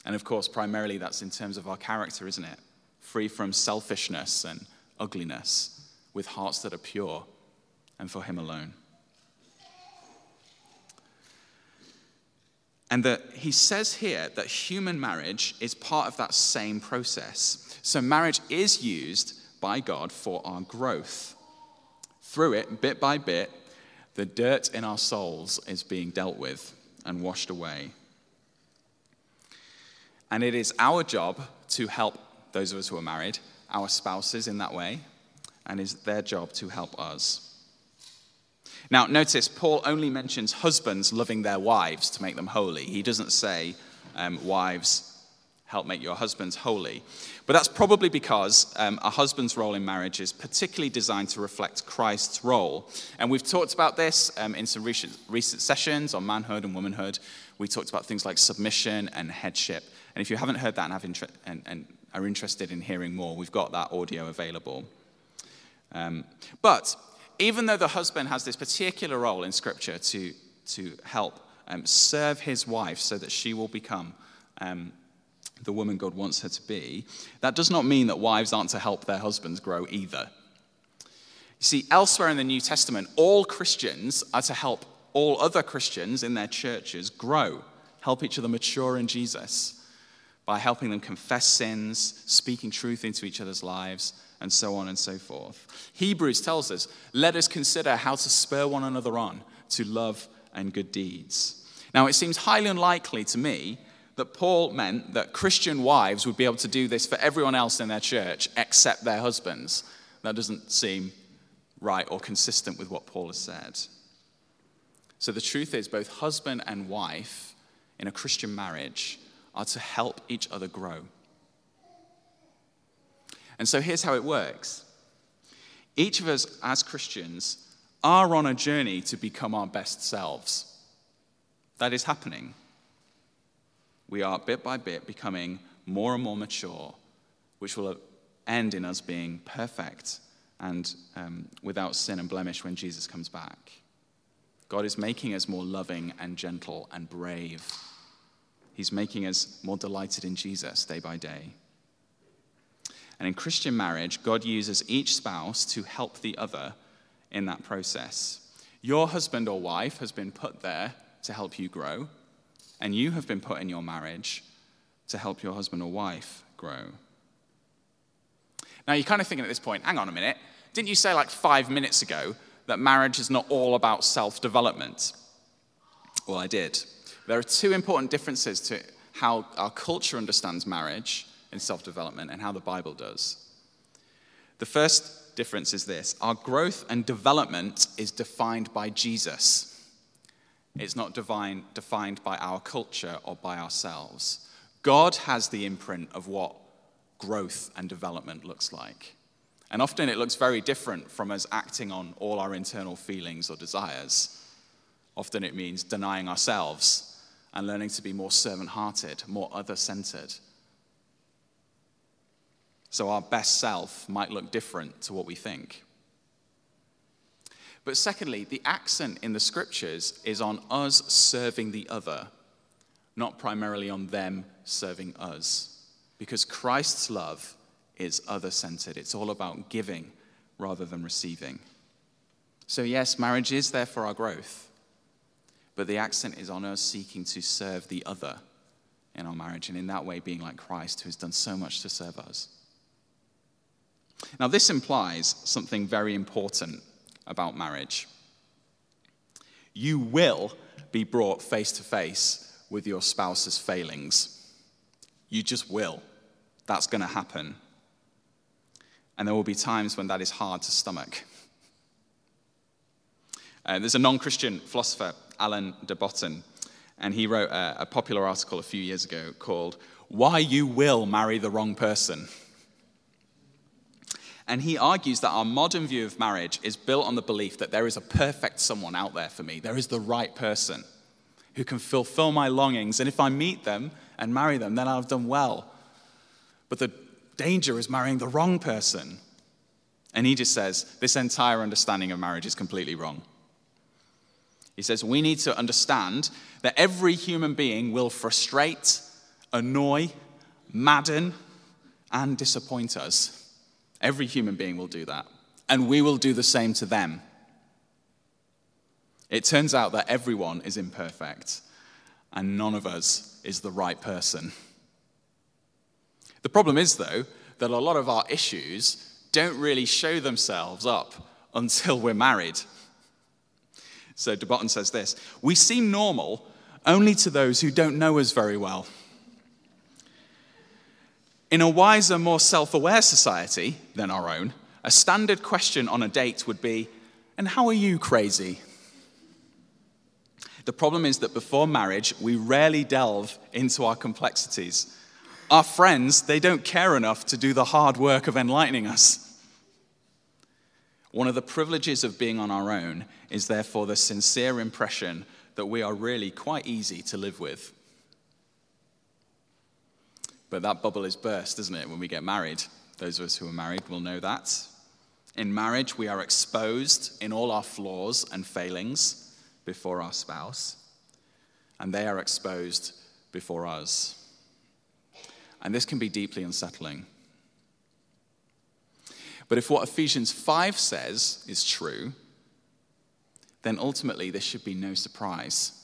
And 0.04 0.16
of 0.16 0.24
course, 0.24 0.48
primarily 0.48 0.98
that's 0.98 1.22
in 1.22 1.30
terms 1.30 1.56
of 1.56 1.68
our 1.68 1.76
character, 1.76 2.26
isn't 2.26 2.44
it? 2.44 2.58
Free 2.98 3.28
from 3.28 3.52
selfishness 3.52 4.44
and 4.44 4.66
ugliness 4.98 5.88
with 6.14 6.26
hearts 6.26 6.62
that 6.62 6.74
are 6.74 6.78
pure 6.78 7.24
and 8.00 8.10
for 8.10 8.24
Him 8.24 8.40
alone. 8.40 8.74
And 12.94 13.02
that 13.02 13.22
he 13.32 13.50
says 13.50 13.94
here 13.94 14.28
that 14.36 14.46
human 14.46 15.00
marriage 15.00 15.56
is 15.58 15.74
part 15.74 16.06
of 16.06 16.16
that 16.18 16.32
same 16.32 16.78
process. 16.78 17.76
So 17.82 18.00
marriage 18.00 18.38
is 18.48 18.84
used 18.84 19.34
by 19.60 19.80
God 19.80 20.12
for 20.12 20.40
our 20.44 20.60
growth. 20.60 21.34
Through 22.22 22.52
it, 22.52 22.80
bit 22.80 23.00
by 23.00 23.18
bit, 23.18 23.50
the 24.14 24.24
dirt 24.24 24.72
in 24.72 24.84
our 24.84 24.96
souls 24.96 25.58
is 25.66 25.82
being 25.82 26.10
dealt 26.10 26.36
with 26.36 26.72
and 27.04 27.20
washed 27.20 27.50
away. 27.50 27.90
And 30.30 30.44
it 30.44 30.54
is 30.54 30.72
our 30.78 31.02
job 31.02 31.40
to 31.70 31.88
help 31.88 32.20
those 32.52 32.70
of 32.70 32.78
us 32.78 32.86
who 32.86 32.96
are 32.96 33.02
married, 33.02 33.40
our 33.70 33.88
spouses 33.88 34.46
in 34.46 34.58
that 34.58 34.72
way, 34.72 35.00
and 35.66 35.80
is 35.80 35.94
their 35.94 36.22
job 36.22 36.52
to 36.52 36.68
help 36.68 36.96
us. 37.00 37.53
Now, 38.90 39.06
notice 39.06 39.48
Paul 39.48 39.82
only 39.84 40.10
mentions 40.10 40.52
husbands 40.52 41.12
loving 41.12 41.42
their 41.42 41.58
wives 41.58 42.10
to 42.10 42.22
make 42.22 42.36
them 42.36 42.46
holy. 42.46 42.84
He 42.84 43.02
doesn't 43.02 43.32
say, 43.32 43.74
um, 44.14 44.44
wives, 44.44 45.14
help 45.66 45.86
make 45.86 46.02
your 46.02 46.14
husbands 46.14 46.54
holy. 46.54 47.02
But 47.46 47.54
that's 47.54 47.68
probably 47.68 48.08
because 48.08 48.72
um, 48.76 49.00
a 49.02 49.10
husband's 49.10 49.56
role 49.56 49.74
in 49.74 49.84
marriage 49.84 50.20
is 50.20 50.32
particularly 50.32 50.90
designed 50.90 51.30
to 51.30 51.40
reflect 51.40 51.84
Christ's 51.86 52.44
role. 52.44 52.88
And 53.18 53.30
we've 53.30 53.42
talked 53.42 53.74
about 53.74 53.96
this 53.96 54.30
um, 54.38 54.54
in 54.54 54.66
some 54.66 54.84
recent, 54.84 55.16
recent 55.28 55.62
sessions 55.62 56.14
on 56.14 56.24
manhood 56.24 56.64
and 56.64 56.74
womanhood. 56.74 57.18
We 57.58 57.66
talked 57.66 57.88
about 57.88 58.06
things 58.06 58.24
like 58.24 58.38
submission 58.38 59.10
and 59.14 59.30
headship. 59.30 59.82
And 60.14 60.22
if 60.22 60.30
you 60.30 60.36
haven't 60.36 60.56
heard 60.56 60.76
that 60.76 60.84
and, 60.84 60.92
have 60.92 61.30
and, 61.44 61.62
and 61.66 61.86
are 62.12 62.26
interested 62.26 62.70
in 62.70 62.80
hearing 62.80 63.14
more, 63.14 63.34
we've 63.34 63.50
got 63.50 63.72
that 63.72 63.90
audio 63.90 64.28
available. 64.28 64.84
Um, 65.92 66.24
but 66.62 66.94
even 67.38 67.66
though 67.66 67.76
the 67.76 67.88
husband 67.88 68.28
has 68.28 68.44
this 68.44 68.56
particular 68.56 69.18
role 69.18 69.44
in 69.44 69.52
Scripture 69.52 69.98
to, 69.98 70.32
to 70.66 70.92
help 71.04 71.40
um, 71.68 71.84
serve 71.86 72.40
his 72.40 72.66
wife 72.66 72.98
so 72.98 73.18
that 73.18 73.30
she 73.30 73.54
will 73.54 73.68
become 73.68 74.14
um, 74.58 74.92
the 75.62 75.72
woman 75.72 75.96
God 75.96 76.14
wants 76.14 76.42
her 76.42 76.48
to 76.48 76.62
be, 76.66 77.04
that 77.40 77.54
does 77.54 77.70
not 77.70 77.84
mean 77.84 78.08
that 78.08 78.18
wives 78.18 78.52
aren't 78.52 78.70
to 78.70 78.78
help 78.78 79.04
their 79.04 79.18
husbands 79.18 79.60
grow 79.60 79.86
either. 79.90 80.30
You 81.00 81.64
see, 81.64 81.84
elsewhere 81.90 82.28
in 82.28 82.36
the 82.36 82.44
New 82.44 82.60
Testament, 82.60 83.08
all 83.16 83.44
Christians 83.44 84.22
are 84.34 84.42
to 84.42 84.54
help 84.54 84.84
all 85.12 85.40
other 85.40 85.62
Christians 85.62 86.22
in 86.22 86.34
their 86.34 86.48
churches 86.48 87.08
grow, 87.08 87.62
help 88.00 88.22
each 88.22 88.38
other 88.38 88.48
mature 88.48 88.98
in 88.98 89.06
Jesus 89.06 89.80
by 90.44 90.58
helping 90.58 90.90
them 90.90 91.00
confess 91.00 91.46
sins, 91.46 92.22
speaking 92.26 92.70
truth 92.70 93.04
into 93.04 93.24
each 93.24 93.40
other's 93.40 93.62
lives, 93.62 94.12
and 94.44 94.52
so 94.52 94.76
on 94.76 94.88
and 94.88 94.98
so 94.98 95.18
forth. 95.18 95.90
Hebrews 95.94 96.42
tells 96.42 96.70
us, 96.70 96.86
let 97.14 97.34
us 97.34 97.48
consider 97.48 97.96
how 97.96 98.14
to 98.14 98.28
spur 98.28 98.66
one 98.66 98.84
another 98.84 99.18
on 99.18 99.40
to 99.70 99.84
love 99.84 100.28
and 100.54 100.70
good 100.70 100.92
deeds. 100.92 101.66
Now, 101.94 102.06
it 102.06 102.12
seems 102.12 102.36
highly 102.36 102.68
unlikely 102.68 103.24
to 103.24 103.38
me 103.38 103.78
that 104.16 104.34
Paul 104.34 104.72
meant 104.72 105.14
that 105.14 105.32
Christian 105.32 105.82
wives 105.82 106.26
would 106.26 106.36
be 106.36 106.44
able 106.44 106.56
to 106.56 106.68
do 106.68 106.88
this 106.88 107.06
for 107.06 107.16
everyone 107.16 107.54
else 107.54 107.80
in 107.80 107.88
their 107.88 108.00
church 108.00 108.50
except 108.56 109.02
their 109.02 109.18
husbands. 109.18 109.82
That 110.22 110.36
doesn't 110.36 110.70
seem 110.70 111.12
right 111.80 112.06
or 112.10 112.20
consistent 112.20 112.78
with 112.78 112.90
what 112.90 113.06
Paul 113.06 113.28
has 113.28 113.38
said. 113.38 113.80
So 115.18 115.32
the 115.32 115.40
truth 115.40 115.72
is, 115.72 115.88
both 115.88 116.08
husband 116.08 116.62
and 116.66 116.88
wife 116.88 117.54
in 117.98 118.08
a 118.08 118.12
Christian 118.12 118.54
marriage 118.54 119.18
are 119.54 119.64
to 119.64 119.78
help 119.78 120.20
each 120.28 120.50
other 120.50 120.68
grow. 120.68 121.00
And 123.58 123.68
so 123.68 123.80
here's 123.80 124.02
how 124.02 124.14
it 124.14 124.24
works 124.24 124.84
each 125.96 126.20
of 126.20 126.28
us 126.28 126.58
as 126.62 126.82
Christians 126.82 127.58
are 128.02 128.34
on 128.34 128.46
a 128.46 128.54
journey 128.54 129.00
to 129.00 129.16
become 129.16 129.54
our 129.54 129.66
best 129.66 130.02
selves. 130.02 130.76
That 131.78 131.92
is 131.92 132.04
happening. 132.04 132.54
We 134.08 134.22
are 134.22 134.38
bit 134.38 134.62
by 134.62 134.76
bit 134.76 135.06
becoming 135.06 135.58
more 135.86 136.14
and 136.14 136.22
more 136.22 136.36
mature, 136.36 136.94
which 137.58 137.76
will 137.76 137.96
end 138.46 138.74
in 138.74 138.84
us 138.84 139.00
being 139.00 139.40
perfect 139.44 140.20
and 140.60 140.94
um, 141.16 141.48
without 141.62 141.96
sin 141.96 142.18
and 142.18 142.28
blemish 142.28 142.62
when 142.64 142.76
Jesus 142.76 143.06
comes 143.06 143.28
back. 143.28 143.72
God 144.68 144.84
is 144.84 144.98
making 144.98 145.34
us 145.34 145.48
more 145.48 145.64
loving 145.64 146.12
and 146.18 146.36
gentle 146.36 146.88
and 146.92 147.08
brave. 147.08 147.66
He's 148.74 148.92
making 148.92 149.26
us 149.26 149.58
more 149.62 149.76
delighted 149.76 150.24
in 150.24 150.34
Jesus 150.34 150.84
day 150.84 151.00
by 151.00 151.16
day. 151.16 151.54
And 153.24 153.28
in 153.28 153.34
Christian 153.34 153.74
marriage, 153.74 154.22
God 154.22 154.44
uses 154.44 154.84
each 154.86 155.16
spouse 155.16 155.64
to 155.72 155.82
help 155.82 156.20
the 156.20 156.36
other 156.36 156.74
in 157.30 157.46
that 157.46 157.62
process. 157.64 158.38
Your 158.82 159.08
husband 159.08 159.48
or 159.48 159.58
wife 159.58 159.96
has 160.00 160.12
been 160.12 160.30
put 160.30 160.60
there 160.60 160.92
to 161.22 161.32
help 161.32 161.58
you 161.58 161.70
grow, 161.70 162.08
and 162.82 162.94
you 162.94 163.12
have 163.12 163.26
been 163.26 163.40
put 163.40 163.62
in 163.62 163.70
your 163.70 163.82
marriage 163.82 164.44
to 165.08 165.16
help 165.16 165.42
your 165.42 165.54
husband 165.54 165.82
or 165.82 165.90
wife 165.90 166.42
grow. 166.58 166.82
Now, 168.86 168.92
you're 168.92 169.04
kind 169.04 169.22
of 169.22 169.26
thinking 169.26 169.46
at 169.46 169.48
this 169.48 169.58
point, 169.58 169.84
hang 169.84 169.96
on 169.96 170.10
a 170.10 170.12
minute, 170.12 170.36
didn't 170.74 170.90
you 170.90 170.94
say 170.94 171.14
like 171.14 171.30
five 171.30 171.70
minutes 171.70 172.02
ago 172.02 172.36
that 172.66 172.78
marriage 172.78 173.18
is 173.18 173.30
not 173.30 173.46
all 173.48 173.74
about 173.74 174.04
self 174.04 174.42
development? 174.42 175.14
Well, 176.28 176.36
I 176.36 176.46
did. 176.46 176.78
There 177.26 177.38
are 177.38 177.42
two 177.42 177.72
important 177.72 178.10
differences 178.10 178.60
to 178.68 178.82
how 179.12 179.46
our 179.56 179.70
culture 179.70 180.18
understands 180.18 180.66
marriage 180.66 181.26
in 181.54 181.60
self 181.60 181.82
development 181.82 182.30
and 182.30 182.42
how 182.42 182.52
the 182.52 182.60
Bible 182.60 182.92
does. 182.92 183.38
The 184.58 184.66
first 184.66 185.36
difference 185.36 185.72
is 185.72 185.86
this 185.86 186.16
our 186.20 186.34
growth 186.34 186.84
and 186.90 187.06
development 187.06 187.86
is 187.96 188.10
defined 188.10 188.72
by 188.74 188.90
Jesus. 188.90 189.70
It's 190.76 190.96
not 190.96 191.14
divine, 191.14 191.64
defined 191.72 192.22
by 192.24 192.36
our 192.38 192.60
culture 192.60 193.18
or 193.22 193.36
by 193.36 193.58
ourselves. 193.58 194.48
God 194.82 195.14
has 195.14 195.48
the 195.48 195.64
imprint 195.64 196.10
of 196.12 196.26
what 196.26 196.56
growth 197.18 197.70
and 197.76 197.88
development 197.88 198.44
looks 198.44 198.72
like. 198.72 199.14
And 199.70 199.80
often 199.80 200.08
it 200.08 200.18
looks 200.18 200.34
very 200.34 200.60
different 200.60 201.10
from 201.10 201.30
us 201.30 201.46
acting 201.52 201.92
on 201.92 202.14
all 202.18 202.40
our 202.40 202.54
internal 202.54 202.96
feelings 202.96 203.50
or 203.50 203.56
desires. 203.56 204.42
Often 205.16 205.44
it 205.44 205.54
means 205.54 205.84
denying 205.84 206.28
ourselves 206.28 207.20
and 207.54 207.66
learning 207.66 207.90
to 207.90 208.02
be 208.02 208.12
more 208.12 208.32
servant 208.32 208.70
hearted, 208.70 209.22
more 209.28 209.48
other 209.52 209.76
centered, 209.76 210.34
So 212.94 213.08
our 213.08 213.22
best 213.22 213.58
self 213.58 214.08
might 214.08 214.30
look 214.30 214.52
different 214.52 215.00
to 215.02 215.14
what 215.14 215.26
we 215.26 215.34
think. 215.34 215.82
But 217.84 217.96
secondly, 217.96 218.44
the 218.44 218.62
accent 218.64 219.18
in 219.20 219.32
the 219.32 219.40
scriptures 219.40 220.20
is 220.24 220.40
on 220.40 220.60
us 220.70 221.02
serving 221.12 221.72
the 221.72 221.88
other, 221.88 222.28
not 223.16 223.36
primarily 223.36 223.90
on 223.90 224.06
them 224.06 224.44
serving 224.62 225.16
us. 225.16 225.82
Because 226.18 226.44
Christ's 226.44 227.10
love 227.10 227.56
is 227.96 228.22
other 228.28 228.52
centered, 228.52 228.96
it's 228.96 229.12
all 229.16 229.32
about 229.32 229.70
giving 229.70 230.12
rather 230.58 230.84
than 230.84 231.02
receiving. 231.02 231.58
So, 232.68 232.82
yes, 232.82 233.18
marriage 233.18 233.50
is 233.50 233.72
there 233.72 233.86
for 233.86 234.06
our 234.06 234.14
growth, 234.14 234.68
but 235.74 235.88
the 235.88 235.98
accent 235.98 236.38
is 236.38 236.48
on 236.48 236.64
us 236.64 236.80
seeking 236.80 237.24
to 237.24 237.42
serve 237.42 237.88
the 237.88 238.06
other 238.06 238.38
in 239.16 239.26
our 239.26 239.34
marriage, 239.34 239.68
and 239.68 239.76
in 239.76 239.88
that 239.88 240.04
way 240.04 240.20
being 240.20 240.40
like 240.40 240.56
Christ, 240.56 241.00
who 241.00 241.08
has 241.08 241.16
done 241.16 241.32
so 241.32 241.56
much 241.56 241.82
to 241.82 241.88
serve 241.88 242.20
us. 242.20 242.50
Now, 244.38 244.48
this 244.48 244.70
implies 244.70 245.36
something 245.44 245.86
very 245.86 246.14
important 246.14 246.82
about 247.26 247.56
marriage. 247.56 248.06
You 249.72 249.98
will 249.98 250.52
be 250.92 251.04
brought 251.04 251.42
face 251.42 251.72
to 251.72 251.82
face 251.82 252.56
with 252.70 252.86
your 252.86 253.02
spouse's 253.02 253.58
failings. 253.58 254.52
You 255.28 255.42
just 255.42 255.70
will. 255.70 256.02
That's 256.66 256.86
going 256.86 257.00
to 257.00 257.06
happen. 257.06 257.56
And 259.18 259.26
there 259.26 259.34
will 259.34 259.44
be 259.44 259.54
times 259.54 259.96
when 259.96 260.06
that 260.08 260.20
is 260.20 260.30
hard 260.30 260.62
to 260.62 260.70
stomach. 260.70 261.24
Uh, 263.66 263.78
there's 263.78 263.94
a 263.94 263.98
non 263.98 264.18
Christian 264.18 264.60
philosopher, 264.60 265.12
Alain 265.40 265.74
de 265.86 265.94
Botton, 265.94 266.42
and 266.98 267.14
he 267.14 267.26
wrote 267.26 267.50
a, 267.50 267.82
a 267.82 267.86
popular 267.86 268.26
article 268.26 268.58
a 268.58 268.62
few 268.62 268.80
years 268.80 269.04
ago 269.04 269.32
called 269.38 269.78
Why 270.08 270.38
You 270.38 270.66
Will 270.66 271.06
Marry 271.06 271.38
the 271.38 271.50
Wrong 271.50 271.74
Person. 271.74 272.28
And 274.46 274.60
he 274.60 274.76
argues 274.76 275.20
that 275.20 275.30
our 275.30 275.44
modern 275.44 275.86
view 275.86 276.04
of 276.04 276.18
marriage 276.18 276.60
is 276.62 276.76
built 276.76 277.06
on 277.06 277.14
the 277.14 277.22
belief 277.22 277.58
that 277.58 277.70
there 277.70 277.86
is 277.86 277.96
a 277.96 278.02
perfect 278.02 278.60
someone 278.60 278.94
out 278.94 279.14
there 279.14 279.30
for 279.30 279.42
me. 279.42 279.58
There 279.58 279.76
is 279.76 279.86
the 279.86 280.00
right 280.00 280.34
person 280.34 280.84
who 281.54 281.64
can 281.64 281.78
fulfill 281.78 282.32
my 282.32 282.48
longings. 282.48 283.00
And 283.00 283.08
if 283.08 283.20
I 283.20 283.30
meet 283.30 283.64
them 283.64 283.90
and 284.18 284.34
marry 284.34 284.58
them, 284.58 284.74
then 284.74 284.86
I've 284.86 285.08
done 285.08 285.26
well. 285.28 285.70
But 286.68 286.78
the 286.78 286.90
danger 287.36 287.78
is 287.78 287.88
marrying 287.88 288.18
the 288.18 288.28
wrong 288.28 288.58
person. 288.58 289.18
And 290.12 290.26
he 290.26 290.34
just 290.34 290.52
says 290.52 290.84
this 291.00 291.16
entire 291.16 291.60
understanding 291.60 292.12
of 292.12 292.18
marriage 292.18 292.46
is 292.46 292.54
completely 292.54 292.94
wrong. 292.94 293.22
He 294.76 294.82
says 294.82 295.04
we 295.04 295.22
need 295.22 295.38
to 295.40 295.56
understand 295.56 296.30
that 296.62 296.74
every 296.76 297.14
human 297.14 297.54
being 297.54 297.92
will 297.92 298.10
frustrate, 298.10 299.00
annoy, 299.52 300.10
madden, 300.72 301.34
and 302.12 302.36
disappoint 302.36 302.96
us. 302.96 303.43
Every 304.04 304.26
human 304.26 304.54
being 304.54 304.76
will 304.76 304.86
do 304.86 305.06
that. 305.06 305.26
And 305.68 305.88
we 305.88 306.02
will 306.02 306.18
do 306.18 306.34
the 306.34 306.42
same 306.42 306.74
to 306.74 306.86
them. 306.86 307.22
It 309.30 309.44
turns 309.44 309.74
out 309.74 309.92
that 309.92 310.08
everyone 310.08 310.60
is 310.60 310.76
imperfect, 310.76 311.62
and 312.32 312.58
none 312.58 312.74
of 312.74 312.86
us 312.86 313.40
is 313.42 313.60
the 313.60 313.70
right 313.70 313.98
person. 313.98 314.52
The 316.42 316.50
problem 316.50 316.76
is, 316.76 316.96
though, 316.96 317.24
that 317.58 317.70
a 317.70 317.78
lot 317.78 317.96
of 317.96 318.08
our 318.10 318.24
issues 318.28 319.10
don't 319.32 319.58
really 319.58 319.86
show 319.86 320.20
themselves 320.20 320.84
up 320.84 321.14
until 321.54 321.98
we're 321.98 322.14
married. 322.14 322.60
So 324.16 324.36
de 324.36 324.44
Botton 324.44 324.68
says 324.68 324.90
this 324.90 325.16
We 325.40 325.54
seem 325.54 325.90
normal 325.90 326.46
only 326.84 327.14
to 327.16 327.30
those 327.30 327.62
who 327.62 327.70
don't 327.70 327.98
know 327.98 328.18
us 328.18 328.32
very 328.32 328.58
well. 328.58 328.86
In 331.54 331.60
a 331.60 331.68
wiser, 331.68 332.18
more 332.18 332.40
self 332.40 332.74
aware 332.74 333.00
society 333.00 333.76
than 333.94 334.10
our 334.10 334.28
own, 334.28 334.52
a 334.82 334.90
standard 334.90 335.40
question 335.40 335.88
on 335.88 336.02
a 336.02 336.08
date 336.08 336.48
would 336.48 336.60
be, 336.60 336.88
And 337.38 337.46
how 337.46 337.68
are 337.68 337.72
you 337.72 337.96
crazy? 337.96 338.58
The 340.64 340.72
problem 340.72 341.06
is 341.06 341.18
that 341.18 341.32
before 341.32 341.68
marriage, 341.68 342.12
we 342.20 342.34
rarely 342.34 342.82
delve 342.82 343.38
into 343.52 343.84
our 343.84 343.94
complexities. 343.94 344.98
Our 345.48 345.62
friends, 345.62 346.22
they 346.22 346.40
don't 346.40 346.64
care 346.64 346.96
enough 346.96 347.24
to 347.26 347.36
do 347.36 347.52
the 347.52 347.66
hard 347.66 347.98
work 347.98 348.26
of 348.26 348.36
enlightening 348.36 348.88
us. 348.88 349.40
One 351.12 351.28
of 351.28 351.36
the 351.36 351.40
privileges 351.40 352.02
of 352.02 352.18
being 352.18 352.40
on 352.40 352.50
our 352.50 352.72
own 352.72 353.04
is 353.30 353.46
therefore 353.46 353.86
the 353.86 353.94
sincere 353.94 354.58
impression 354.58 355.24
that 355.54 355.66
we 355.66 355.82
are 355.82 355.94
really 355.94 356.32
quite 356.32 356.66
easy 356.66 357.00
to 357.02 357.16
live 357.16 357.38
with. 357.38 357.72
But 360.50 360.62
that 360.62 360.82
bubble 360.82 361.04
is 361.04 361.16
burst, 361.16 361.58
isn't 361.58 361.74
it, 361.74 361.88
when 361.88 361.98
we 361.98 362.08
get 362.08 362.22
married? 362.22 362.62
Those 362.98 363.18
of 363.18 363.26
us 363.26 363.36
who 363.36 363.48
are 363.48 363.52
married 363.52 363.88
will 363.88 364.00
know 364.00 364.20
that. 364.20 364.68
In 365.36 365.52
marriage, 365.52 365.98
we 365.98 366.06
are 366.06 366.20
exposed 366.20 367.22
in 367.22 367.32
all 367.32 367.50
our 367.50 367.62
flaws 367.62 368.24
and 368.32 368.46
failings 368.46 369.36
before 369.64 370.00
our 370.00 370.12
spouse, 370.12 370.76
and 371.80 371.92
they 371.92 372.06
are 372.06 372.18
exposed 372.18 372.92
before 373.32 373.66
us. 373.66 374.20
And 375.62 375.74
this 375.74 375.84
can 375.84 375.98
be 375.98 376.08
deeply 376.08 376.44
unsettling. 376.44 377.06
But 379.48 379.58
if 379.58 379.70
what 379.70 379.88
Ephesians 379.88 380.30
5 380.30 380.78
says 380.78 381.44
is 381.48 381.64
true, 381.64 382.12
then 383.62 383.78
ultimately 383.78 384.30
this 384.30 384.44
should 384.44 384.64
be 384.64 384.74
no 384.74 384.94
surprise. 384.94 385.83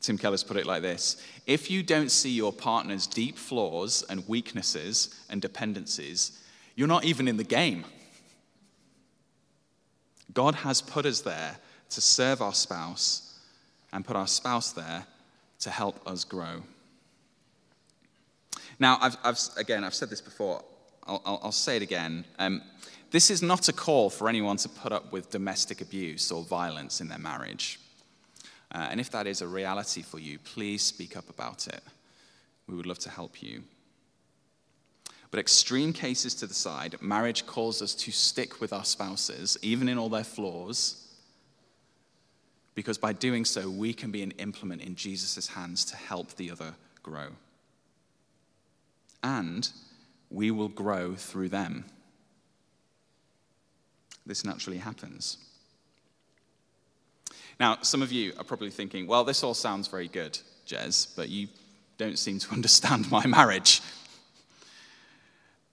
Tim 0.00 0.16
Keller's 0.16 0.44
put 0.44 0.56
it 0.56 0.66
like 0.66 0.82
this 0.82 1.22
If 1.46 1.70
you 1.70 1.82
don't 1.82 2.10
see 2.10 2.30
your 2.30 2.52
partner's 2.52 3.06
deep 3.06 3.36
flaws 3.36 4.04
and 4.08 4.26
weaknesses 4.28 5.14
and 5.28 5.40
dependencies, 5.40 6.40
you're 6.74 6.88
not 6.88 7.04
even 7.04 7.28
in 7.28 7.36
the 7.36 7.44
game. 7.44 7.84
God 10.32 10.54
has 10.56 10.80
put 10.80 11.06
us 11.06 11.20
there 11.20 11.56
to 11.90 12.00
serve 12.00 12.40
our 12.40 12.54
spouse 12.54 13.38
and 13.92 14.04
put 14.04 14.16
our 14.16 14.28
spouse 14.28 14.72
there 14.72 15.04
to 15.60 15.70
help 15.70 16.06
us 16.06 16.24
grow. 16.24 16.62
Now, 18.78 18.98
I've, 19.00 19.16
I've, 19.24 19.38
again, 19.56 19.84
I've 19.84 19.94
said 19.94 20.08
this 20.08 20.20
before, 20.20 20.62
I'll, 21.04 21.20
I'll, 21.26 21.40
I'll 21.44 21.52
say 21.52 21.76
it 21.76 21.82
again. 21.82 22.24
Um, 22.38 22.62
this 23.10 23.30
is 23.30 23.42
not 23.42 23.68
a 23.68 23.72
call 23.72 24.08
for 24.08 24.28
anyone 24.28 24.56
to 24.58 24.68
put 24.68 24.92
up 24.92 25.12
with 25.12 25.30
domestic 25.30 25.80
abuse 25.80 26.30
or 26.30 26.44
violence 26.44 27.00
in 27.00 27.08
their 27.08 27.18
marriage. 27.18 27.80
Uh, 28.72 28.88
and 28.90 29.00
if 29.00 29.10
that 29.10 29.26
is 29.26 29.42
a 29.42 29.48
reality 29.48 30.02
for 30.02 30.18
you, 30.18 30.38
please 30.38 30.82
speak 30.82 31.16
up 31.16 31.28
about 31.28 31.66
it. 31.66 31.82
We 32.66 32.76
would 32.76 32.86
love 32.86 33.00
to 33.00 33.10
help 33.10 33.42
you. 33.42 33.62
But 35.30 35.40
extreme 35.40 35.92
cases 35.92 36.34
to 36.36 36.46
the 36.46 36.54
side, 36.54 36.96
marriage 37.00 37.46
calls 37.46 37.82
us 37.82 37.94
to 37.96 38.10
stick 38.10 38.60
with 38.60 38.72
our 38.72 38.84
spouses, 38.84 39.56
even 39.62 39.88
in 39.88 39.98
all 39.98 40.08
their 40.08 40.24
flaws, 40.24 41.06
because 42.74 42.98
by 42.98 43.12
doing 43.12 43.44
so, 43.44 43.68
we 43.68 43.92
can 43.92 44.10
be 44.10 44.22
an 44.22 44.30
implement 44.32 44.82
in 44.82 44.94
Jesus' 44.94 45.48
hands 45.48 45.84
to 45.86 45.96
help 45.96 46.34
the 46.36 46.50
other 46.50 46.74
grow. 47.02 47.28
And 49.22 49.68
we 50.30 50.50
will 50.50 50.68
grow 50.68 51.14
through 51.14 51.50
them. 51.50 51.84
This 54.24 54.44
naturally 54.44 54.78
happens. 54.78 55.38
Now, 57.60 57.76
some 57.82 58.00
of 58.00 58.10
you 58.10 58.32
are 58.38 58.44
probably 58.44 58.70
thinking, 58.70 59.06
well, 59.06 59.22
this 59.22 59.44
all 59.44 59.52
sounds 59.52 59.86
very 59.86 60.08
good, 60.08 60.38
Jez, 60.66 61.14
but 61.14 61.28
you 61.28 61.46
don't 61.98 62.18
seem 62.18 62.38
to 62.38 62.50
understand 62.52 63.10
my 63.10 63.26
marriage. 63.26 63.82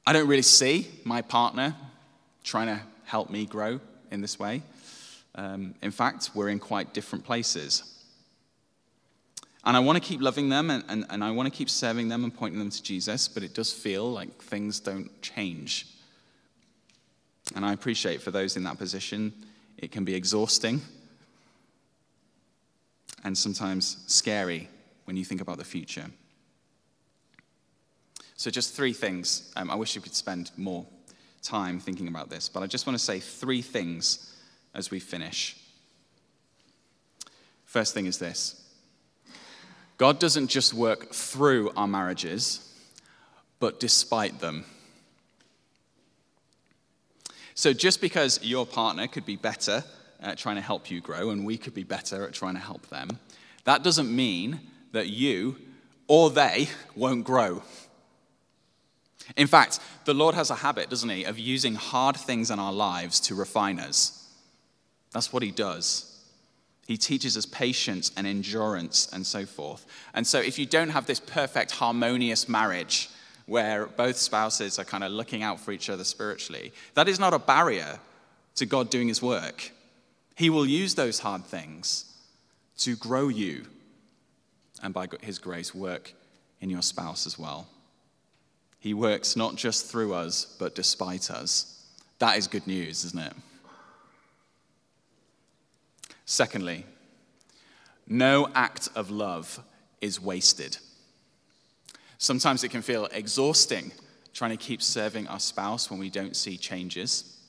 I 0.05 0.11
don't 0.11 0.27
really 0.27 0.41
see 0.41 0.89
my 1.05 1.21
partner 1.21 1.73
trying 2.43 2.67
to 2.67 2.81
help 3.05 3.29
me 3.29 3.45
grow 3.45 3.79
in 4.11 4.19
this 4.19 4.37
way. 4.37 4.63
Um, 5.35 5.75
in 5.81 5.91
fact, 5.91 6.31
we're 6.33 6.49
in 6.49 6.59
quite 6.59 6.93
different 6.93 7.23
places. 7.23 7.83
And 9.63 9.77
I 9.77 9.79
want 9.79 10.01
to 10.01 10.03
keep 10.03 10.21
loving 10.21 10.49
them 10.49 10.69
and, 10.69 10.83
and, 10.89 11.05
and 11.09 11.23
I 11.23 11.31
want 11.31 11.51
to 11.51 11.57
keep 11.57 11.69
serving 11.69 12.09
them 12.09 12.25
and 12.25 12.35
pointing 12.35 12.59
them 12.59 12.69
to 12.69 12.83
Jesus, 12.83 13.29
but 13.29 13.43
it 13.43 13.53
does 13.53 13.71
feel 13.71 14.11
like 14.11 14.41
things 14.41 14.81
don't 14.81 15.09
change. 15.21 15.87
And 17.55 17.65
I 17.65 17.71
appreciate 17.71 18.21
for 18.21 18.31
those 18.31 18.57
in 18.57 18.63
that 18.63 18.77
position, 18.77 19.31
it 19.77 19.91
can 19.91 20.03
be 20.03 20.15
exhausting 20.15 20.81
and 23.23 23.37
sometimes 23.37 24.03
scary 24.07 24.69
when 25.05 25.17
you 25.17 25.25
think 25.25 25.41
about 25.41 25.57
the 25.57 25.63
future. 25.63 26.05
So, 28.35 28.51
just 28.51 28.75
three 28.75 28.93
things. 28.93 29.51
Um, 29.55 29.71
I 29.71 29.75
wish 29.75 29.95
you 29.95 30.01
could 30.01 30.13
spend 30.13 30.51
more 30.57 30.85
time 31.41 31.79
thinking 31.79 32.07
about 32.07 32.29
this, 32.29 32.49
but 32.49 32.61
I 32.61 32.67
just 32.67 32.85
want 32.85 32.97
to 32.97 33.03
say 33.03 33.19
three 33.19 33.61
things 33.61 34.35
as 34.75 34.91
we 34.91 34.99
finish. 34.99 35.57
First 37.65 37.93
thing 37.93 38.05
is 38.05 38.19
this 38.19 38.63
God 39.97 40.19
doesn't 40.19 40.47
just 40.47 40.73
work 40.73 41.13
through 41.13 41.71
our 41.75 41.87
marriages, 41.87 42.73
but 43.59 43.79
despite 43.79 44.39
them. 44.39 44.65
So, 47.55 47.73
just 47.73 48.01
because 48.01 48.39
your 48.43 48.67
partner 48.67 49.07
could 49.07 49.25
be 49.25 49.35
better 49.35 49.83
at 50.21 50.37
trying 50.37 50.55
to 50.55 50.61
help 50.61 50.89
you 50.89 51.01
grow, 51.01 51.29
and 51.29 51.45
we 51.45 51.57
could 51.57 51.73
be 51.73 51.83
better 51.83 52.25
at 52.25 52.33
trying 52.33 52.55
to 52.55 52.59
help 52.59 52.87
them, 52.89 53.19
that 53.65 53.83
doesn't 53.83 54.13
mean 54.13 54.59
that 54.91 55.07
you 55.07 55.57
or 56.07 56.29
they 56.29 56.69
won't 56.95 57.23
grow. 57.23 57.61
In 59.35 59.47
fact, 59.47 59.79
the 60.05 60.13
Lord 60.13 60.35
has 60.35 60.49
a 60.49 60.55
habit, 60.55 60.89
doesn't 60.89 61.09
he, 61.09 61.25
of 61.25 61.37
using 61.37 61.75
hard 61.75 62.15
things 62.15 62.49
in 62.49 62.59
our 62.59 62.71
lives 62.71 63.19
to 63.21 63.35
refine 63.35 63.79
us. 63.79 64.29
That's 65.11 65.33
what 65.33 65.43
he 65.43 65.51
does. 65.51 66.13
He 66.87 66.95
teaches 66.95 67.35
us 67.35 67.45
patience 67.45 68.11
and 68.15 68.25
endurance 68.25 69.09
and 69.11 69.27
so 69.27 69.45
forth. 69.45 69.85
And 70.13 70.25
so, 70.25 70.39
if 70.39 70.57
you 70.57 70.65
don't 70.65 70.89
have 70.89 71.05
this 71.05 71.19
perfect, 71.19 71.71
harmonious 71.71 72.47
marriage 72.47 73.09
where 73.45 73.87
both 73.87 74.15
spouses 74.15 74.79
are 74.79 74.85
kind 74.85 75.03
of 75.03 75.11
looking 75.11 75.43
out 75.43 75.59
for 75.59 75.73
each 75.73 75.89
other 75.89 76.05
spiritually, 76.05 76.71
that 76.93 77.09
is 77.09 77.19
not 77.19 77.33
a 77.33 77.39
barrier 77.39 77.99
to 78.55 78.65
God 78.65 78.89
doing 78.89 79.09
his 79.09 79.21
work. 79.21 79.71
He 80.37 80.51
will 80.51 80.67
use 80.67 80.93
those 80.93 81.17
hard 81.17 81.45
things 81.45 82.05
to 82.77 82.95
grow 82.95 83.27
you 83.27 83.65
and 84.83 84.93
by 84.93 85.07
his 85.21 85.39
grace 85.39 85.73
work 85.73 86.13
in 86.61 86.69
your 86.69 86.83
spouse 86.83 87.25
as 87.25 87.39
well. 87.39 87.67
He 88.79 88.93
works 88.93 89.35
not 89.35 89.55
just 89.55 89.87
through 89.87 90.13
us, 90.13 90.55
but 90.59 90.75
despite 90.75 91.31
us. 91.31 91.83
That 92.19 92.37
is 92.37 92.45
good 92.45 92.67
news, 92.67 93.03
isn't 93.03 93.19
it? 93.19 93.33
Secondly, 96.25 96.85
no 98.05 98.47
act 98.53 98.89
of 98.93 99.09
love 99.09 99.59
is 100.01 100.21
wasted. 100.21 100.77
Sometimes 102.19 102.63
it 102.63 102.69
can 102.69 102.83
feel 102.83 103.05
exhausting 103.05 103.91
trying 104.35 104.51
to 104.51 104.63
keep 104.63 104.83
serving 104.83 105.27
our 105.29 105.39
spouse 105.39 105.89
when 105.89 105.99
we 105.99 106.11
don't 106.11 106.35
see 106.35 106.57
changes. 106.57 107.39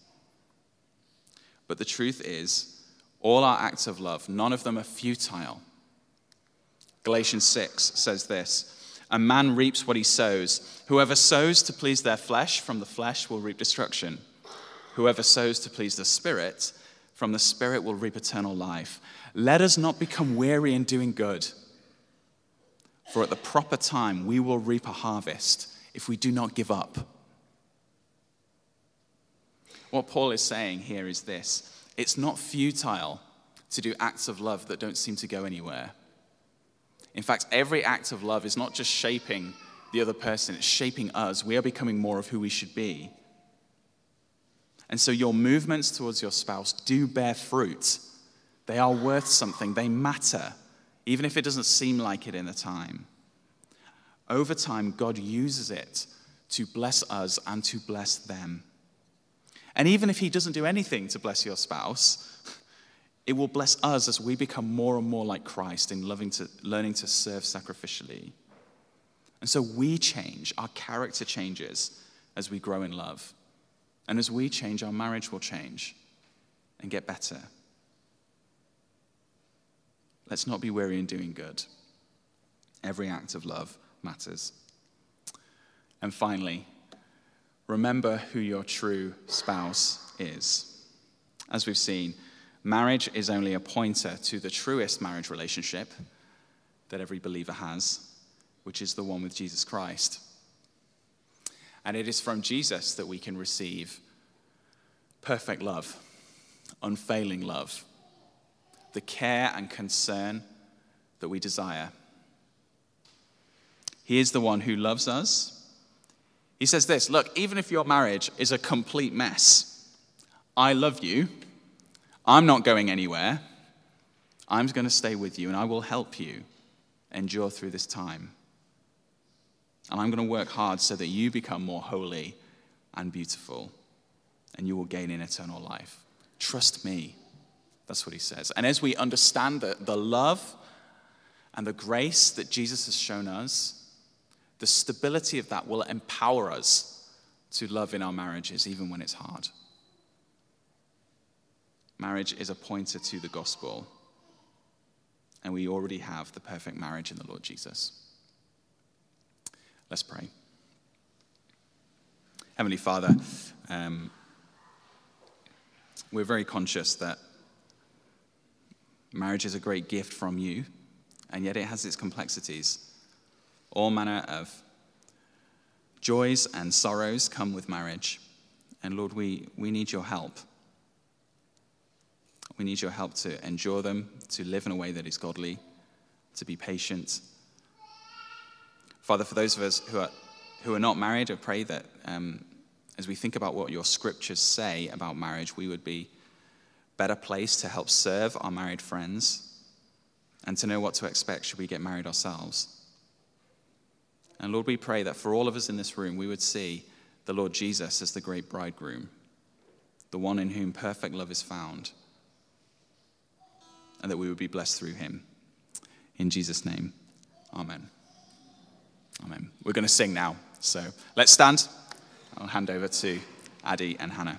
But 1.67 1.77
the 1.77 1.85
truth 1.85 2.23
is, 2.25 2.77
all 3.21 3.45
our 3.45 3.59
acts 3.59 3.87
of 3.87 4.01
love, 4.01 4.29
none 4.29 4.53
of 4.53 4.63
them 4.63 4.79
are 4.79 4.85
futile. 4.85 5.61
Galatians 7.03 7.45
6 7.45 7.93
says 7.95 8.27
this 8.27 9.01
A 9.11 9.19
man 9.19 9.57
reaps 9.57 9.87
what 9.87 9.97
he 9.97 10.03
sows. 10.03 10.83
Whoever 10.87 11.15
sows 11.15 11.63
to 11.65 11.73
please 11.73 12.03
their 12.03 12.17
flesh, 12.17 12.61
from 12.61 12.81
the 12.81 12.87
flesh 12.87 13.29
will 13.29 13.41
reap 13.41 13.59
destruction. 13.59 14.19
Whoever 14.95 15.23
sows 15.23 15.61
to 15.61 15.71
please 15.71 15.97
the 15.97 16.05
Spirit, 16.05 16.73
from 17.15 17.33
the 17.33 17.39
Spirit 17.39 17.85
will 17.85 17.95
reap 17.95 18.17
eternal 18.17 18.55
life. 18.55 19.01
Let 19.35 19.61
us 19.61 19.79
not 19.79 19.99
become 19.99 20.37
weary 20.37 20.75
in 20.75 20.85
doing 20.85 21.13
good, 21.13 21.47
for 23.13 23.23
at 23.23 23.31
the 23.31 23.37
proper 23.37 23.77
time 23.77 24.27
we 24.27 24.41
will 24.41 24.59
reap 24.59 24.87
a 24.87 24.93
harvest 24.93 25.69
if 25.95 26.09
we 26.09 26.17
do 26.17 26.31
not 26.31 26.55
give 26.55 26.71
up. 26.71 26.99
What 29.91 30.09
Paul 30.09 30.33
is 30.33 30.43
saying 30.43 30.81
here 30.81 31.09
is 31.09 31.23
this 31.23 31.78
it's 31.99 32.17
not 32.17 32.39
futile 32.39 33.21
to 33.71 33.81
do 33.83 33.93
acts 34.01 34.29
of 34.29 34.41
love 34.41 34.69
that 34.69 34.81
don't 34.81 34.97
seem 34.97 35.17
to 35.17 35.27
go 35.27 35.45
anywhere. 35.45 35.91
In 37.15 37.23
fact, 37.23 37.47
every 37.51 37.85
act 37.85 38.13
of 38.13 38.23
love 38.23 38.47
is 38.47 38.57
not 38.57 38.73
just 38.73 38.91
shaping 38.91 39.53
the 39.93 40.01
other 40.01 40.13
person, 40.13 40.55
it's 40.55 40.65
shaping 40.65 41.11
us. 41.11 41.45
We 41.45 41.57
are 41.57 41.63
becoming 41.63 41.99
more 41.99 42.19
of 42.19 42.29
who 42.29 42.39
we 42.41 42.49
should 42.49 42.75
be. 42.75 43.11
And 44.89 45.01
so 45.01 45.11
your 45.11 45.35
movements 45.35 45.91
towards 45.91 46.23
your 46.23 46.31
spouse 46.31 46.73
do 46.73 47.07
bear 47.07 47.35
fruit. 47.35 47.99
They 48.67 48.79
are 48.79 48.93
worth 48.93 49.27
something, 49.27 49.75
they 49.75 49.89
matter, 49.89 50.55
even 51.05 51.27
if 51.27 51.37
it 51.37 51.43
doesn't 51.43 51.65
seem 51.65 51.99
like 51.99 52.29
it 52.29 52.35
in 52.35 52.47
the 52.47 52.55
time. 52.55 53.07
Over 54.29 54.55
time, 54.55 54.95
God 54.97 55.19
uses 55.19 55.71
it 55.71 56.07
to 56.51 56.65
bless 56.65 57.03
us 57.11 57.39
and 57.47 57.65
to 57.65 57.79
bless 57.81 58.19
them. 58.19 58.63
And 59.79 59.89
even 59.89 60.11
if 60.11 60.19
He 60.19 60.29
doesn't 60.29 60.53
do 60.53 60.67
anything 60.67 61.09
to 61.09 61.19
bless 61.19 61.47
your 61.47 61.57
spouse, 61.57 62.37
it 63.27 63.33
will 63.33 63.49
bless 63.49 63.83
us 63.83 64.09
as 64.09 64.21
we 64.21 64.35
become 64.37 64.75
more 64.75 64.99
and 64.99 65.09
more 65.09 65.25
like 65.25 65.45
Christ 65.45 65.93
in 65.93 66.07
loving 66.07 66.31
to, 66.31 66.49
learning 66.63 66.95
to 66.95 67.07
serve 67.07 67.45
sacrificially. 67.45 68.33
And 69.41 69.49
so 69.49 69.63
we 69.63 69.99
change, 69.99 70.53
our 70.59 70.69
character 70.69 71.25
changes 71.25 72.03
as 72.37 72.51
we 72.51 72.59
grow 72.59 72.83
in 72.83 72.93
love. 72.93 73.33
And 74.09 74.19
as 74.19 74.31
we 74.31 74.49
change, 74.49 74.83
our 74.83 74.93
marriage 74.93 75.31
will 75.31 75.39
change 75.39 75.95
and 76.81 76.91
get 76.91 77.07
better. 77.07 77.39
Let's 80.29 80.47
not 80.47 80.61
be 80.61 80.71
weary 80.71 80.99
in 80.99 81.07
doing 81.07 81.33
good. 81.33 81.63
Every 82.83 83.09
act 83.09 83.35
of 83.35 83.45
love 83.45 83.77
matters. 84.03 84.53
And 86.03 86.13
finally, 86.13 86.67
remember 87.69 88.17
who 88.33 88.41
your 88.41 88.65
true 88.65 89.15
spouse 89.27 90.13
is. 90.19 90.85
As 91.51 91.67
we've 91.67 91.79
seen, 91.79 92.15
marriage 92.65 93.09
is 93.15 93.31
only 93.31 93.55
a 93.55 93.61
pointer 93.61 94.17
to 94.25 94.41
the 94.41 94.51
truest 94.51 95.01
marriage 95.01 95.31
relationship 95.31 95.93
that 96.89 97.01
every 97.01 97.19
believer 97.19 97.53
has, 97.53 98.01
which 98.65 98.83
is 98.83 98.95
the 98.95 99.05
one 99.05 99.23
with 99.23 99.35
Jesus 99.35 99.65
Christ. 99.65 100.21
And 101.85 101.97
it 101.97 102.09
is 102.09 102.21
from 102.21 102.43
Jesus 102.43 102.95
that 102.95 103.07
we 103.07 103.19
can 103.19 103.37
receive 103.37 104.01
perfect 105.21 105.63
love, 105.63 105.97
unfailing 106.83 107.43
love, 107.43 107.85
the 108.95 109.01
care 109.03 109.53
and 109.55 109.69
concern 109.69 110.43
that 111.21 111.29
we 111.29 111.39
desire. 111.39 111.91
He 114.05 114.19
is 114.19 114.33
the 114.33 114.41
one 114.41 114.61
who 114.61 114.75
loves 114.75 115.07
us. 115.07 115.58
He 116.59 116.67
says 116.67 116.87
this 116.87 117.09
Look, 117.09 117.37
even 117.37 117.59
if 117.59 117.71
your 117.71 117.85
marriage 117.85 118.31
is 118.39 118.53
a 118.53 118.59
complete 118.59 119.13
mess, 119.13 119.89
I 120.57 120.73
love 120.73 121.03
you. 121.03 121.29
I'm 122.27 122.47
not 122.47 122.65
going 122.65 122.91
anywhere. 122.91 123.41
I'm 124.49 124.67
going 124.67 124.85
to 124.85 124.91
stay 124.91 125.15
with 125.15 125.39
you 125.39 125.49
and 125.49 125.57
I 125.57 125.65
will 125.65 125.81
help 125.81 126.19
you 126.19 126.43
endure 127.13 127.51
through 127.51 127.71
this 127.71 127.87
time. 127.87 128.31
And 129.91 130.01
I'm 130.01 130.11
going 130.11 130.27
to 130.27 130.31
work 130.31 130.49
hard 130.49 130.81
so 130.81 130.97
that 130.97 131.07
you 131.07 131.31
become 131.31 131.65
more 131.65 131.81
holy 131.81 132.35
and 132.95 133.13
beautiful, 133.13 133.71
and 134.57 134.67
you 134.67 134.77
will 134.77 134.85
gain 134.85 135.11
in 135.11 135.21
eternal 135.21 135.61
life. 135.61 135.99
Trust 136.39 136.85
me. 136.85 137.15
That's 137.87 138.05
what 138.05 138.13
he 138.13 138.19
says. 138.19 138.51
And 138.51 138.67
as 138.67 138.83
we 138.83 138.95
understand 138.97 139.63
the, 139.63 139.77
the 139.81 139.97
love 139.97 140.55
and 141.55 141.67
the 141.67 141.73
grace 141.73 142.31
that 142.33 142.51
Jesus 142.51 142.87
has 142.87 142.97
shown 142.97 143.29
us, 143.29 143.78
the 144.59 144.67
stability 144.67 145.39
of 145.39 145.49
that 145.49 145.67
will 145.67 145.83
empower 145.83 146.51
us 146.51 147.09
to 147.53 147.67
love 147.67 147.95
in 147.95 148.03
our 148.03 148.13
marriages, 148.13 148.67
even 148.67 148.91
when 148.91 149.01
it's 149.01 149.15
hard. 149.15 149.49
Marriage 151.99 152.35
is 152.39 152.51
a 152.51 152.55
pointer 152.55 152.99
to 152.99 153.21
the 153.21 153.29
gospel, 153.29 153.87
and 155.43 155.53
we 155.53 155.67
already 155.69 155.99
have 155.99 156.31
the 156.33 156.41
perfect 156.41 156.77
marriage 156.77 157.11
in 157.11 157.17
the 157.17 157.27
Lord 157.27 157.43
Jesus. 157.43 157.93
Let's 159.91 160.03
pray. 160.03 160.29
Heavenly 162.57 162.77
Father, 162.77 163.17
um, 163.69 164.11
we're 166.13 166.25
very 166.25 166.45
conscious 166.45 166.95
that 166.97 167.19
marriage 169.13 169.45
is 169.45 169.55
a 169.55 169.61
great 169.61 169.89
gift 169.89 170.13
from 170.13 170.39
you, 170.39 170.65
and 171.31 171.45
yet 171.45 171.57
it 171.57 171.65
has 171.65 171.85
its 171.85 171.97
complexities. 171.97 172.79
All 173.71 173.91
manner 173.91 174.25
of 174.29 174.55
joys 176.01 176.47
and 176.55 176.73
sorrows 176.73 177.29
come 177.29 177.53
with 177.53 177.69
marriage. 177.69 178.21
And 178.83 178.97
Lord, 178.97 179.13
we, 179.13 179.49
we 179.57 179.71
need 179.71 179.91
your 179.91 180.05
help. 180.05 180.39
We 182.57 182.65
need 182.65 182.81
your 182.81 182.91
help 182.91 183.15
to 183.15 183.45
endure 183.47 183.83
them, 183.83 184.11
to 184.31 184.45
live 184.45 184.67
in 184.67 184.73
a 184.73 184.77
way 184.77 184.93
that 184.93 185.07
is 185.07 185.17
godly, 185.17 185.59
to 186.37 186.45
be 186.45 186.57
patient, 186.57 187.21
Father, 189.09 189.25
for 189.25 189.33
those 189.33 189.57
of 189.57 189.63
us 189.63 189.79
who 189.89 190.01
are, 190.01 190.11
who 190.65 190.75
are 190.75 190.79
not 190.79 190.99
married, 190.99 191.31
I 191.31 191.37
pray 191.37 191.63
that 191.63 191.87
um, 192.05 192.45
as 192.99 193.09
we 193.09 193.15
think 193.15 193.37
about 193.37 193.55
what 193.55 193.73
your 193.73 193.83
scriptures 193.83 194.39
say 194.39 194.89
about 194.89 195.17
marriage, 195.17 195.57
we 195.57 195.67
would 195.67 195.83
be 195.83 196.11
better 196.99 197.15
placed 197.15 197.61
to 197.61 197.69
help 197.69 197.89
serve 197.89 198.37
our 198.43 198.51
married 198.51 198.83
friends 198.83 199.63
and 200.45 200.59
to 200.59 200.67
know 200.67 200.79
what 200.79 200.93
to 200.93 201.07
expect 201.07 201.47
should 201.47 201.59
we 201.59 201.67
get 201.67 201.81
married 201.81 202.07
ourselves. 202.07 202.78
And 204.41 204.53
Lord, 204.53 204.67
we 204.67 204.77
pray 204.77 205.03
that 205.03 205.17
for 205.17 205.35
all 205.35 205.49
of 205.49 205.57
us 205.57 205.69
in 205.69 205.77
this 205.77 205.99
room, 205.99 206.17
we 206.17 206.27
would 206.27 206.43
see 206.43 206.85
the 207.25 207.33
Lord 207.33 207.53
Jesus 207.53 208.01
as 208.03 208.13
the 208.13 208.21
great 208.21 208.49
bridegroom, 208.49 209.09
the 210.11 210.19
one 210.19 210.39
in 210.39 210.51
whom 210.51 210.73
perfect 210.73 211.15
love 211.15 211.31
is 211.31 211.43
found, 211.43 211.91
and 214.03 214.11
that 214.11 214.17
we 214.17 214.29
would 214.29 214.39
be 214.39 214.47
blessed 214.47 214.79
through 214.79 214.95
him. 214.95 215.25
In 216.17 216.31
Jesus' 216.31 216.65
name, 216.65 216.93
amen. 217.55 217.89
Amen. 219.25 219.51
We're 219.65 219.73
going 219.73 219.85
to 219.85 219.89
sing 219.89 220.15
now. 220.15 220.37
So 220.61 220.85
let's 221.17 221.33
stand. 221.33 221.69
I'll 222.37 222.47
hand 222.47 222.71
over 222.71 222.89
to 222.89 223.19
Addy 223.65 223.97
and 223.99 224.13
Hannah. 224.13 224.39